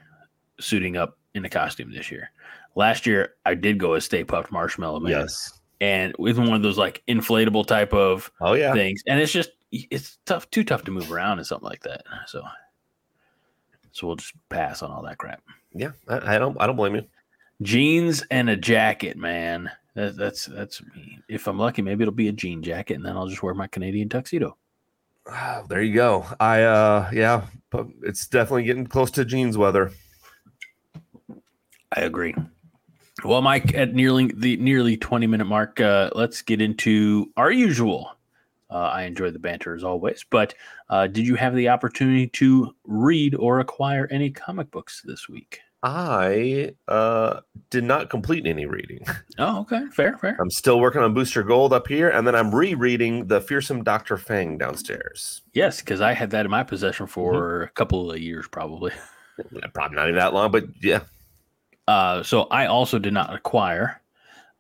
[0.60, 2.32] suiting up in a costume this year.
[2.76, 5.60] Last year, I did go as Stay Puft Marshmallow Man, Yes.
[5.82, 8.74] and with one of those like inflatable type of Oh yeah.
[8.74, 12.04] things, and it's just it's tough, too tough to move around and something like that.
[12.28, 12.44] So,
[13.92, 15.42] so we'll just pass on all that crap.
[15.74, 15.92] Yeah.
[16.08, 16.56] I, I don't.
[16.60, 17.04] I don't blame you.
[17.62, 19.70] Jeans and a jacket, man.
[19.96, 21.20] That, that's that's me.
[21.28, 23.68] If I'm lucky, maybe it'll be a jean jacket, and then I'll just wear my
[23.68, 24.56] Canadian tuxedo.
[25.70, 26.26] There you go.
[26.40, 29.92] I uh yeah, but it's definitely getting close to jeans weather.
[31.96, 32.36] I agree.
[33.24, 38.12] Well, Mike, at nearly the nearly 20 minute mark, uh, let's get into our usual.
[38.72, 40.54] Uh, I enjoy the banter as always, but
[40.90, 45.60] uh, did you have the opportunity to read or acquire any comic books this week?
[45.82, 49.06] I uh, did not complete any reading.
[49.42, 50.36] Oh, okay, fair, fair.
[50.42, 54.18] I'm still working on Booster Gold up here, and then I'm rereading the Fearsome Doctor
[54.18, 55.44] Fang downstairs.
[55.54, 58.92] Yes, because I had that in my possession for a couple of years, probably.
[59.74, 61.00] Probably not even that long, but yeah.
[61.90, 64.00] Uh, so I also did not acquire,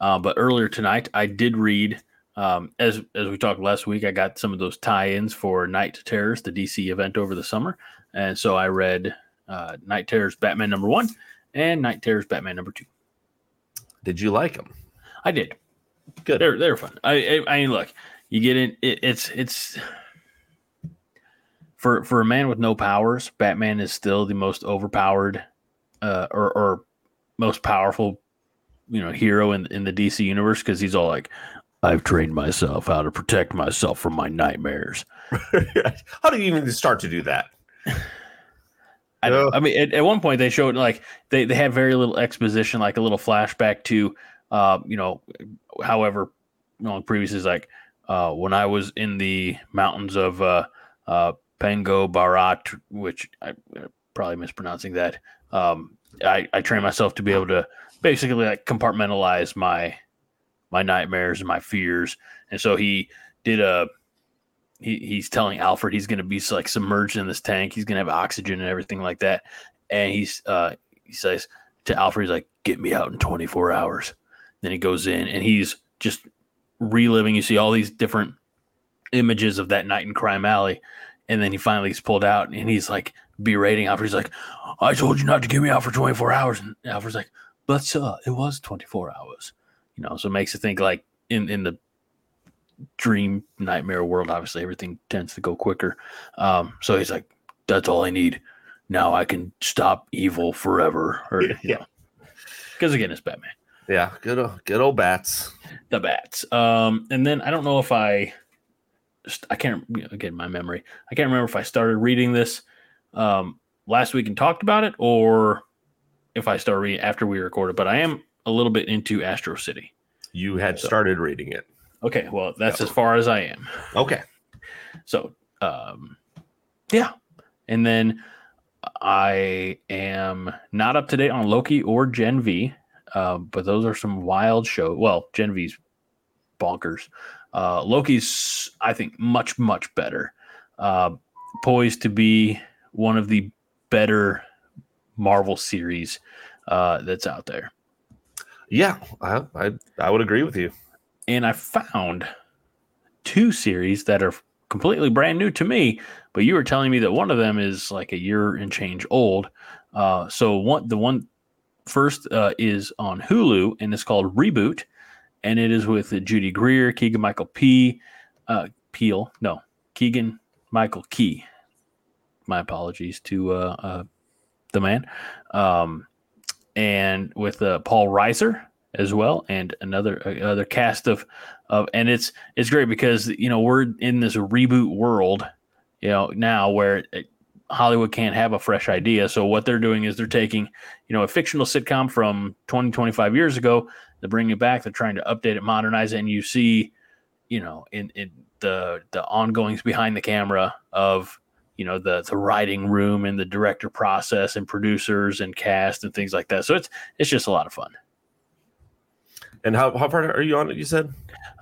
[0.01, 2.01] uh, but earlier tonight I did read.
[2.35, 5.99] Um, as as we talked last week, I got some of those tie-ins for Night
[6.05, 7.77] Terrors, the DC event over the summer,
[8.15, 9.13] and so I read
[9.47, 11.07] uh, Night Terrors Batman number one
[11.53, 12.85] and Night Terrors Batman number two.
[14.03, 14.73] Did you like them?
[15.23, 15.53] I did.
[16.23, 16.41] Good.
[16.41, 16.97] They're they're fun.
[17.03, 17.93] I I, I mean, look,
[18.29, 18.75] you get in.
[18.81, 19.77] It, it's it's
[21.77, 23.29] for for a man with no powers.
[23.37, 25.43] Batman is still the most overpowered,
[26.01, 26.85] uh, or or
[27.39, 28.21] most powerful,
[28.89, 31.29] you know, hero in in the DC universe because he's all like,
[31.81, 35.05] I've trained myself how to protect myself from my nightmares.
[35.31, 37.45] How do you even start to do that?
[39.21, 39.49] I, Yeah.
[39.53, 42.79] I mean, at, at one point they showed like they, they had very little exposition,
[42.79, 44.15] like a little flashback to,
[44.51, 45.21] uh, you know,
[45.81, 46.31] however
[46.81, 47.69] long previous is like
[48.07, 50.67] uh, when I was in the mountains of uh,
[51.07, 55.19] uh, Pengo Barat, which I I'm probably mispronouncing that.
[55.51, 57.67] Um, I, I trained myself to be able to
[58.01, 59.95] basically like compartmentalize my
[60.71, 62.17] my nightmares and my fears,
[62.51, 63.09] and so he
[63.43, 63.87] did a
[64.79, 67.73] he, he's telling Alfred he's going to be like submerged in this tank.
[67.73, 69.43] He's going to have oxygen and everything like that.
[69.89, 71.47] And he's uh, he says
[71.85, 74.13] to Alfred, he's like, "Get me out in 24 hours."
[74.61, 76.21] Then he goes in and he's just
[76.79, 77.35] reliving.
[77.35, 78.35] You see all these different
[79.11, 80.81] images of that night in Crime Alley,
[81.27, 84.09] and then he finally gets pulled out and he's like berating Alfred.
[84.09, 84.31] He's like,
[84.81, 87.31] "I told you not to get me out for 24 hours." And Alfred's like,
[87.67, 89.53] "But uh, it was 24 hours."
[89.95, 91.77] You know, so it makes you think like in in the
[92.97, 95.97] dream nightmare world obviously everything tends to go quicker
[96.37, 97.29] um so he's like
[97.67, 98.39] that's all i need
[98.87, 101.83] now i can stop evil forever or Yeah.
[102.75, 103.51] because again it's batman
[103.89, 105.51] Yeah, good old, good old bats.
[105.89, 108.33] the bats um and then i don't know if i
[109.49, 112.61] i can't you know, again my memory i can't remember if i started reading this
[113.13, 115.61] um last week and talked about it or
[116.35, 119.55] if i start reading after we recorded but i am a little bit into astro
[119.55, 119.91] city
[120.33, 121.65] You had So- started reading it.
[122.03, 122.85] okay well that's Yeah.
[122.85, 124.21] as far as i am Okay.
[125.05, 126.17] So, um,
[126.91, 127.11] yeah.
[127.67, 128.23] And then
[129.01, 132.73] I am not up to date on Loki or Gen V,
[133.13, 134.93] uh, but those are some wild show.
[134.95, 135.77] Well, Gen V's
[136.59, 137.09] bonkers.
[137.53, 140.33] Uh, Loki's, I think, much, much better.
[140.77, 141.11] Uh,
[141.63, 142.59] poised to be
[142.91, 143.49] one of the
[143.89, 144.43] better
[145.17, 146.19] Marvel series
[146.67, 147.71] uh, that's out there.
[148.69, 150.71] Yeah, I, I I would agree with you.
[151.27, 152.27] and I found
[153.23, 154.33] two series that are
[154.69, 155.99] completely brand new to me.
[156.33, 159.05] But you were telling me that one of them is like a year and change
[159.09, 159.49] old.
[159.93, 161.27] Uh, so one, the one
[161.87, 164.83] first uh, is on Hulu, and it's called Reboot,
[165.43, 167.99] and it is with Judy Greer, Keegan Michael P.
[168.47, 169.59] Uh, Peele, no,
[169.95, 170.39] Keegan
[170.71, 171.43] Michael Key.
[172.49, 174.03] My apologies to uh, uh,
[174.73, 175.05] the man,
[175.51, 176.07] um,
[176.75, 181.25] and with uh, Paul Reiser as well, and another another cast of
[181.69, 185.45] of, and it's it's great because you know we're in this reboot world,
[186.01, 187.27] you know now where it,
[187.69, 189.29] Hollywood can't have a fresh idea.
[189.29, 190.67] So what they're doing is they're taking
[191.07, 193.87] you know a fictional sitcom from 20 25 years ago,
[194.19, 196.93] they're bringing it back, they're trying to update it, modernize it, and you see,
[197.47, 201.39] you know, in in the the ongoings behind the camera of
[201.79, 206.13] you know the the writing room and the director process and producers and cast and
[206.13, 206.65] things like that.
[206.65, 207.91] So it's it's just a lot of fun.
[209.63, 210.77] And how how far are you on it?
[210.77, 211.13] You said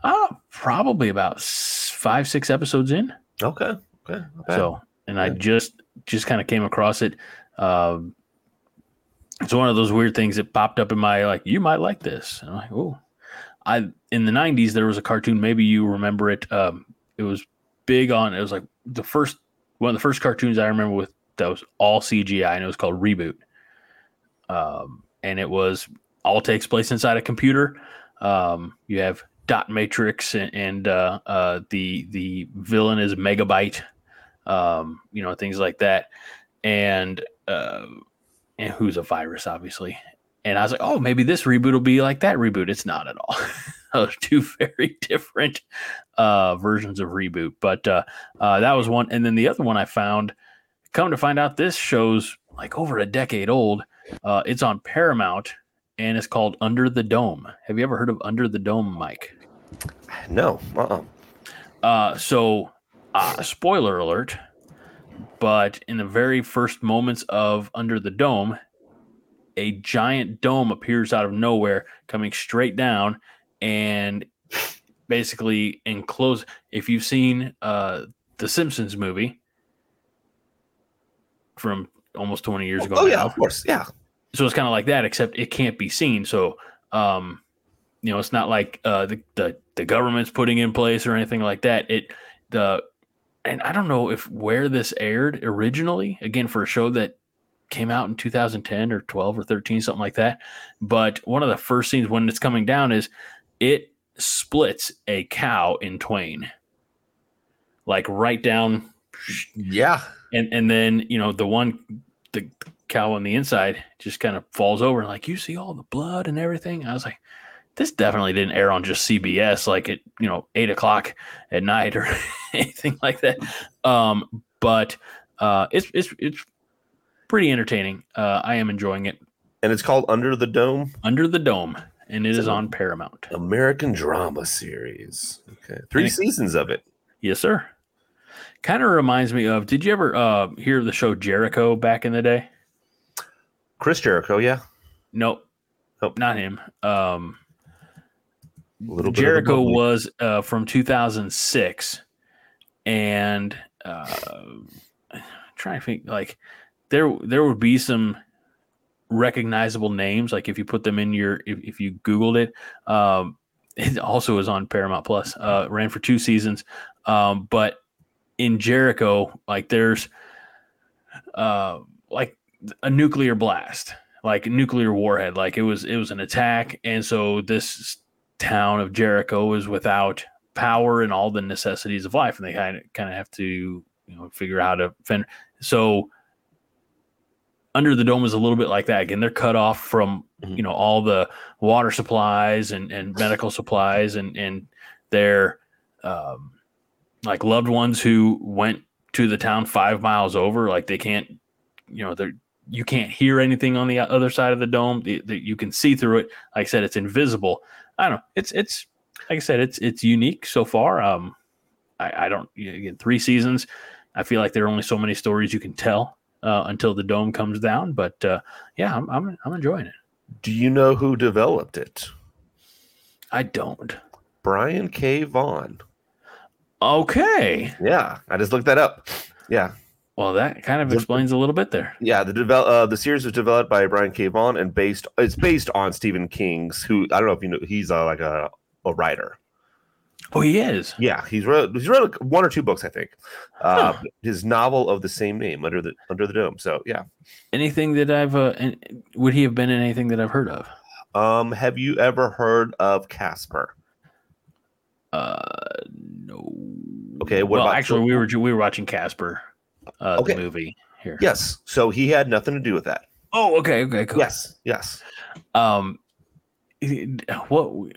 [0.03, 3.13] Uh, probably about five, six episodes in.
[3.43, 3.73] okay.
[4.09, 4.25] Okay.
[4.47, 4.55] bad.
[4.55, 7.15] So, and I just just kind of came across it.
[7.57, 8.15] Um,
[9.41, 11.43] it's one of those weird things that popped up in my like.
[11.45, 12.39] You might like this.
[12.41, 12.97] And I'm like, oh,
[13.65, 15.39] I in the '90s there was a cartoon.
[15.41, 16.51] Maybe you remember it.
[16.51, 16.85] Um,
[17.17, 17.45] it was
[17.85, 18.33] big on.
[18.33, 19.37] It was like the first
[19.77, 22.75] one of the first cartoons I remember with that was all CGI, and it was
[22.75, 23.35] called Reboot.
[24.49, 25.87] Um, and it was
[26.23, 27.79] all takes place inside a computer.
[28.21, 33.81] Um, you have dot matrix and, and uh, uh, the the villain is megabyte
[34.47, 36.07] um, you know, things like that.
[36.63, 37.85] And uh,
[38.57, 39.97] and who's a virus, obviously.
[40.43, 42.69] And I was like, oh, maybe this reboot will be like that reboot.
[42.69, 43.35] It's not at all.
[43.93, 45.61] Those two very different
[46.17, 47.53] uh, versions of reboot.
[47.59, 48.03] But uh,
[48.39, 49.07] uh, that was one.
[49.11, 50.33] And then the other one I found,
[50.93, 53.83] come to find out, this show's like over a decade old.
[54.23, 55.53] Uh, it's on Paramount,
[55.97, 57.47] and it's called Under the Dome.
[57.67, 59.35] Have you ever heard of Under the Dome, Mike?
[60.29, 60.59] No.
[60.75, 61.03] Uh-uh.
[61.83, 62.71] Uh, so,
[63.13, 64.37] uh, spoiler alert,
[65.39, 68.57] but in the very first moments of Under the Dome,
[69.57, 73.19] a giant dome appears out of nowhere, coming straight down,
[73.61, 74.25] and
[75.07, 76.45] basically enclose.
[76.71, 78.03] If you've seen uh,
[78.37, 79.39] the Simpsons movie
[81.57, 83.63] from almost 20 years ago, Oh yeah, of course.
[83.65, 83.85] Yeah.
[84.33, 86.25] so it's kind of like that, except it can't be seen.
[86.25, 86.57] So,
[86.91, 87.41] um,
[88.01, 91.41] you know, it's not like uh, the, the the government's putting in place or anything
[91.41, 91.89] like that.
[91.89, 92.11] It
[92.51, 92.83] the
[93.45, 96.17] and I don't know if where this aired originally.
[96.21, 97.17] Again, for a show that
[97.69, 100.39] came out in 2010 or 12 or 13, something like that.
[100.79, 103.09] But one of the first scenes when it's coming down is
[103.59, 106.49] it splits a cow in twain,
[107.85, 108.91] like right down
[109.55, 110.01] Yeah.
[110.33, 111.79] and and then you know the one
[112.33, 112.49] the
[112.87, 115.83] cow on the inside just kind of falls over and like you see all the
[115.83, 116.85] blood and everything?
[116.85, 117.17] I was like
[117.75, 121.13] this definitely didn't air on just cbs like at you know eight o'clock
[121.51, 122.07] at night or
[122.53, 123.37] anything like that.
[123.83, 124.97] Um but
[125.39, 126.43] uh it's it's it's
[127.27, 128.03] pretty entertaining.
[128.15, 129.19] Uh i am enjoying it.
[129.63, 130.93] And it's called Under the Dome?
[131.03, 131.77] Under the dome
[132.09, 135.41] and it is So- on paramount American Drama Series.
[135.63, 135.79] Okay.
[135.89, 136.83] Three seasons of it.
[137.21, 137.65] yes sir
[138.61, 142.11] kind of reminds me of did you ever uh hear the show jericho back in
[142.13, 142.49] the day
[143.79, 144.59] Chris Jericho, yeah.
[145.13, 145.45] nope
[146.01, 146.17] Nope.
[146.17, 147.37] not him um
[148.81, 152.01] A little bit of a Jericho was uh, from 2006,
[152.85, 154.05] and uh,
[155.55, 156.37] trying to think like
[156.89, 158.15] there there would be some
[159.09, 162.53] recognizable names like if you put them in your if, if you googled it
[162.91, 163.37] um
[163.77, 166.65] it also was on paramount plus uh ran for two seasons.
[167.05, 167.75] Um but
[168.37, 170.09] in jericho like there's
[171.35, 172.37] uh like
[172.83, 176.79] a nuclear blast like a nuclear warhead like it was it was an attack.
[176.83, 177.97] And so this
[178.39, 182.77] town of jericho was without power and all the necessities of life and they kind
[182.77, 185.25] of kind of have to you know figure out how to fend.
[185.61, 186.09] So
[187.77, 189.01] under the dome is a little bit like that.
[189.01, 190.57] Again they're cut off from Mhm.
[190.57, 191.27] you know all the
[191.61, 194.67] water supplies and and medical supplies and and
[195.09, 195.59] their
[196.03, 196.51] um
[197.23, 198.81] like loved ones who went
[199.13, 201.27] to the town five miles over like they can't
[201.87, 202.33] you know they're
[202.69, 205.01] you can't hear anything on the other side of the dome.
[205.01, 206.25] The, you can see through it.
[206.55, 207.61] Like i said it's invisible.
[207.97, 208.23] I don't know.
[208.35, 208.85] It's it's
[209.29, 211.01] like i said it's it's unique so far.
[211.01, 211.33] Um
[211.99, 213.65] i i don't again three seasons
[214.13, 217.03] i feel like there are only so many stories you can tell uh, until the
[217.03, 218.39] dome comes down but uh
[218.77, 219.93] yeah i'm i'm, I'm enjoying it
[220.41, 222.09] Do you know who developed it?
[223.31, 223.97] i don't
[224.43, 225.23] Brian K.
[225.23, 225.81] Vaughan.
[226.81, 229.07] okay Yeah, I just looked that up.
[229.49, 229.73] Yeah,
[230.15, 232.23] well that kind of explains a little bit there yeah.
[232.23, 234.27] The develop uh, the series was developed by Brian K.
[234.27, 235.07] Vaughan and based.
[235.17, 236.83] It's based on Stephen King's.
[236.83, 237.59] Who I don't know if you know.
[237.67, 238.49] He's uh, like a
[238.85, 239.37] a writer.
[240.33, 243.11] Oh he is Yeah, he's wrote he's wrote like one or two books, I think.
[243.61, 246.57] Uh, His novel of the same name, Under the Under the Dome.
[246.57, 247.03] So yeah.
[247.53, 248.53] anything that i've uh
[249.15, 250.67] would he have been in anything that i've heard of
[251.15, 253.73] Um, have you ever heard of Casper?
[255.13, 255.39] Uh,
[256.25, 256.51] no.
[257.23, 259.41] Okay, what well, about actually, we were we were watching Casper,
[260.01, 260.33] uh, Okay.
[260.35, 261.17] the movie here.
[261.21, 261.57] Yes.
[261.65, 263.05] So he had nothing to do with that.
[263.33, 264.19] Oh, okay, okay, cool.
[264.19, 264.57] Yes.
[264.63, 265.01] Yes.
[265.55, 265.97] Um,
[267.47, 267.91] what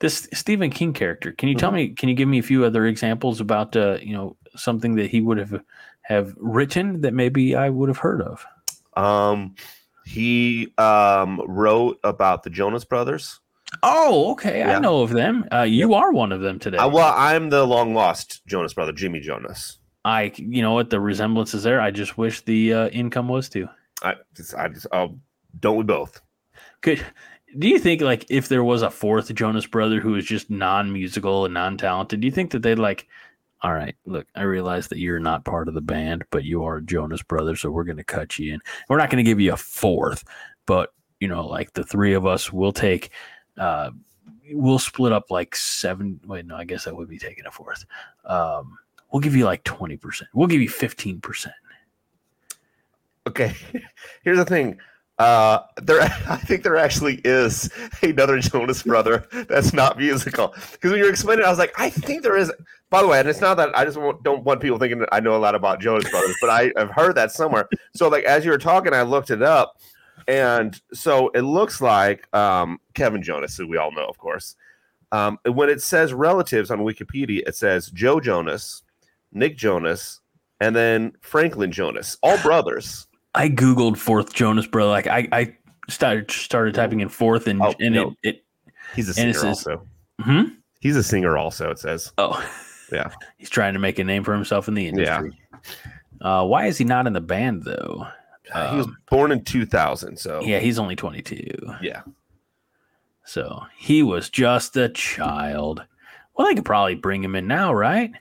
[0.00, 1.32] this Stephen King character?
[1.32, 1.76] Can you tell Mm-hmm.
[1.76, 1.88] me?
[1.90, 5.20] Can you give me a few other examples about uh, you know, something that he
[5.20, 5.60] would have
[6.02, 8.44] have written that maybe I would have heard of?
[8.96, 9.54] Um,
[10.04, 13.40] he um wrote about the Jonas Brothers.
[13.82, 14.76] Oh, okay, Yeah.
[14.76, 15.44] I know of them.
[15.52, 16.78] Uh, you are one of them today.
[16.78, 19.78] Uh, well, I'm the long lost Jonas brother, Jimmy Jonas.
[20.04, 21.80] I, you know what, the resemblance is there.
[21.80, 23.68] I just wish the uh, income was too.
[24.04, 25.18] I just, I just, oh,
[25.58, 26.20] don't we both?
[26.80, 27.04] Could
[27.58, 31.44] do you think like if there was a fourth Jonas brother who was just non-musical
[31.44, 33.08] and non-talented, do you think that they'd like,
[33.62, 36.80] all right, look, I realize that you're not part of the band, but you are
[36.80, 38.60] Jonas brother, so we're going to cut you in.
[38.88, 40.24] We're not going to give you a fourth,
[40.66, 43.10] but you know, like the three of us will take,
[43.56, 43.90] uh,
[44.52, 46.20] we'll split up like seven.
[46.26, 47.86] Wait, no, I guess that would be taking a fourth.
[48.24, 48.76] Um,
[49.10, 50.28] we'll give you like twenty percent.
[50.34, 51.54] We'll give you fifteen percent.
[53.26, 53.54] Okay,
[54.22, 54.78] here's the thing.
[55.18, 57.70] Uh, there, I think there actually is
[58.02, 60.54] another Jonas brother that's not musical.
[60.72, 62.52] Because when you're explaining, it, I was like, I think there is.
[62.88, 65.18] By the way, and it's not that I just don't want people thinking that I
[65.18, 67.68] know a lot about Jonas Brothers, but I have heard that somewhere.
[67.96, 69.80] So, like as you were talking, I looked it up,
[70.28, 74.54] and so it looks like um, Kevin Jonas, who we all know, of course.
[75.12, 78.82] Um, when it says relatives on Wikipedia, it says Joe Jonas,
[79.32, 80.20] Nick Jonas,
[80.60, 83.06] and then Franklin Jonas, all brothers.
[83.36, 84.90] I googled fourth Jonas brother.
[84.90, 85.56] Like I, I
[85.88, 88.14] started started typing in fourth, and Oh, and no.
[88.22, 88.44] it, it
[88.94, 89.86] He's a singer says- also.
[90.20, 90.42] hmm?
[90.80, 91.70] He's a singer also.
[91.70, 92.12] It says.
[92.18, 92.42] oh
[92.92, 93.10] Yeah.
[93.38, 95.38] he's trying to make a name for himself in the industry.
[96.20, 98.06] Uh, why is he not in the band though?
[98.44, 100.16] he was Um, born in 2000.
[100.16, 101.44] So Yeah, he's only 22.
[101.82, 102.02] yeah.
[103.24, 105.82] So he was just a child.
[106.36, 108.12] Well, they could probably bring him in now, right?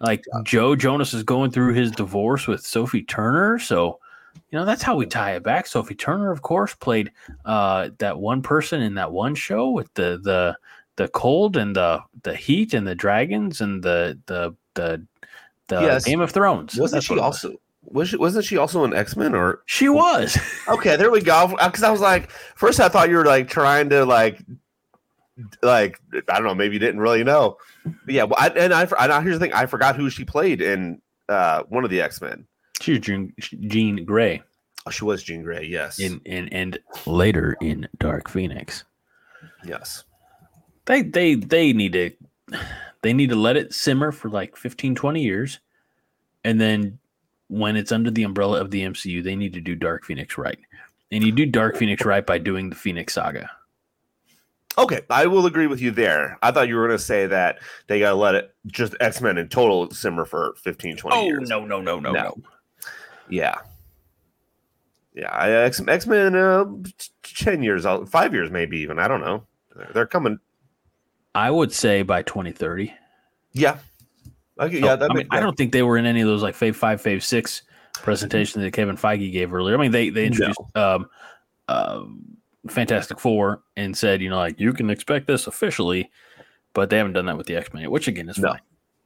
[0.00, 3.58] Like Joe Jonas is going through his divorce with Sophie Turner.
[3.58, 4.00] So,
[4.50, 5.66] you know, that's how we tie it back.
[5.66, 7.10] Sophie Turner, of course, played
[7.44, 10.56] uh, that one person in that one show with the the
[10.96, 15.04] the cold and the the heat and the dragons and the the the
[15.68, 16.04] the Yes.
[16.04, 16.76] Game of Thrones.
[16.76, 17.22] Wasn't That's she was.
[17.22, 17.56] also?
[17.86, 19.62] Was she, wasn't she also an X Men or?
[19.66, 20.38] She was.
[20.68, 21.48] Okay, there we go.
[21.62, 24.40] Because I was like, first I thought you were like trying to like,
[25.62, 27.58] like I don't know, maybe you didn't really know.
[27.84, 30.24] But yeah, well, I, and I, and I here's the thing, I forgot who she
[30.24, 32.46] played in uh one of the X Men.
[32.80, 34.42] She was Jean, Jean Grey
[34.86, 35.64] Oh, she was Jean Grey.
[35.64, 35.98] Yes.
[35.98, 38.84] in, in and later in Dark Phoenix.
[39.64, 40.04] yes.
[40.84, 42.10] they they they need to
[43.02, 45.60] they need to let it simmer for like 15 20 years
[46.44, 46.98] and then
[47.48, 50.58] when it's under the umbrella of the MCU they need to do Dark Phoenix right
[51.10, 53.50] and you do Dark Phoenix right by doing the Phoenix Saga
[54.76, 56.36] Okay, I will agree with you there.
[56.42, 59.20] I thought you were going to say that they got to let it just X
[59.20, 61.48] Men in total simmer for 15, 20 years.
[61.48, 62.34] no no no no No.
[63.28, 63.56] Yeah.
[65.14, 66.64] Yeah, I- X X Men, uh,
[67.22, 68.98] ten years, out, five years, maybe even.
[68.98, 69.44] I don't know.
[69.92, 70.38] They're- coming.
[71.36, 72.94] I would say by 2030
[73.54, 73.78] Yeah,
[74.60, 74.94] okay, So, yeah.
[74.96, 77.00] That I mean I don't think they were in any of those like Phase 5
[77.00, 77.62] Phase 6
[77.94, 81.08] presentations that Kevin Feige gave earlier I mean they they introduced um
[81.66, 82.04] uh,
[82.68, 86.08] Fantastic Four and said you know like you can expect this officially
[86.72, 88.50] but they haven't done that with the X-Men which again is No.
[88.50, 88.60] fine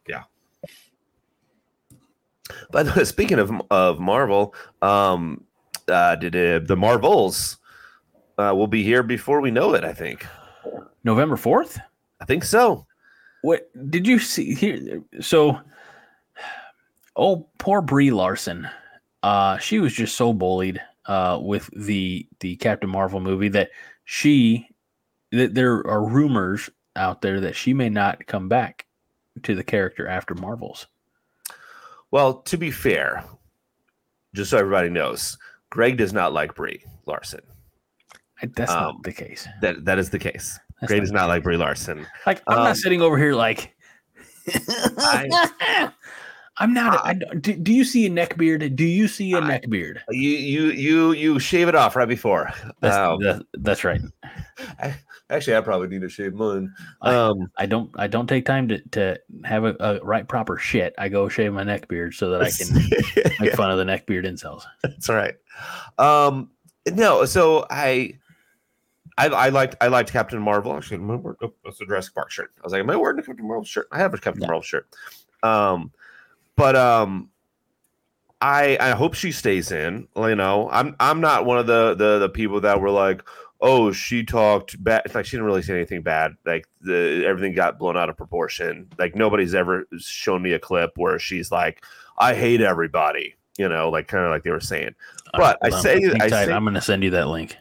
[0.06, 0.24] By
[2.70, 5.44] the way, speaking of of Marvel, um,
[5.88, 7.58] uh, did uh, the Marvels
[8.38, 9.84] uh, will be here before we know it?
[9.84, 10.26] I think.
[11.04, 11.78] November 4th
[12.20, 12.86] I think so.
[13.42, 15.02] What did you see here?
[15.20, 15.60] So,
[17.16, 18.68] oh, poor Brie Larson.
[19.22, 23.70] Uh, she was just so bullied uh, with the the Captain Marvel movie that
[24.04, 24.68] she
[25.30, 28.86] that there are rumors out there that she may not come back
[29.44, 30.86] to the character after Marvels.
[32.10, 33.24] Well, to be fair,
[34.34, 35.36] just so everybody knows,
[35.70, 37.40] Greg does not like Brie Larson.
[38.42, 39.46] I, that's Um, not the case.
[39.60, 40.58] That that is the case.
[40.80, 42.06] That's Greg not does not like Brie Larson.
[42.26, 43.74] Like I'm um, not sitting over here like.
[44.98, 45.90] I-
[46.60, 47.06] I'm not.
[47.06, 48.74] I, don't- do, do you see a neck beard?
[48.74, 50.02] Do you see a I- neck beard?
[50.10, 52.50] You you you you shave it off right before.
[52.80, 54.00] That's, Um, that- that's right.
[55.30, 56.72] Actually, I probably need to shave mine.
[57.02, 60.56] I- Um, I don't I don't take time to, to have a, a right proper
[60.58, 60.94] shit.
[60.98, 64.06] I go shave my neck beard so that I can make fun of the neck
[64.06, 64.62] beard incels.
[64.82, 65.34] That's all right.
[65.98, 66.50] Um,
[66.92, 68.14] no, so I,
[69.18, 70.74] I, I liked I liked Captain Marvel.
[70.76, 72.52] Actually, am I wearing- oh, that's a Jurassic Park shirt.
[72.58, 73.88] I was like, am I wearing a Captain Marvel shirt?
[73.92, 74.48] I have a Captain Yeah.
[74.48, 74.86] Marvel shirt.
[75.42, 75.92] Um,
[76.56, 77.30] but um,
[78.40, 80.06] I I hope she stays in.
[80.16, 83.22] You know, I'm I'm not one of the the the people that were like,
[83.60, 85.02] oh, she talked bad.
[85.04, 86.36] It's like she didn't really say anything bad.
[86.46, 88.88] Like the everything got blown out of proportion.
[88.98, 91.84] Like nobody's ever shown me a clip where she's like,
[92.18, 93.34] I hate everybody.
[93.58, 94.94] You know, like kind of like they were saying.
[95.32, 97.56] But I say- I say, I'm going to send you that link.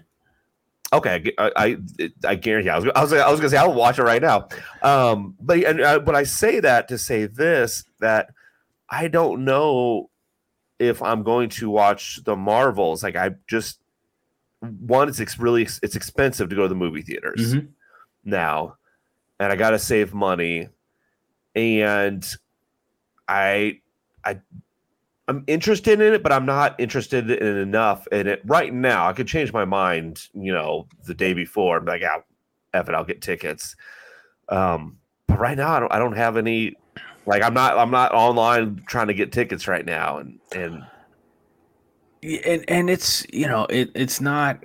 [0.94, 1.78] Okay, I I,
[2.26, 2.70] I guarantee.
[2.70, 4.48] I was I was I was gonna say I'll watch it right now.
[4.82, 8.30] Um, but and uh, but I say that to say this that
[8.90, 10.10] I don't know
[10.80, 13.04] if I'm going to watch the Marvels.
[13.04, 13.80] Like I just
[14.68, 17.68] one, it's ex- really it's expensive to go to the movie theaters Mhm.
[18.24, 18.76] now,
[19.40, 20.70] and I got to save money,
[21.56, 22.26] and
[23.28, 23.80] I
[24.24, 24.40] I
[25.28, 29.08] I'm interested in it, but I'm not interested in it enough in it right now.
[29.08, 31.78] I could change my mind, you know, the day before.
[31.78, 32.22] I'm like, ah,
[32.74, 33.76] F it, I'll get tickets.
[34.50, 36.76] Um, but right now, I don't, I don't have any.
[37.26, 40.86] Like, I'm not, I'm not online trying to get tickets right now, and and Yeah,
[42.24, 44.60] And and it's you know it it's not.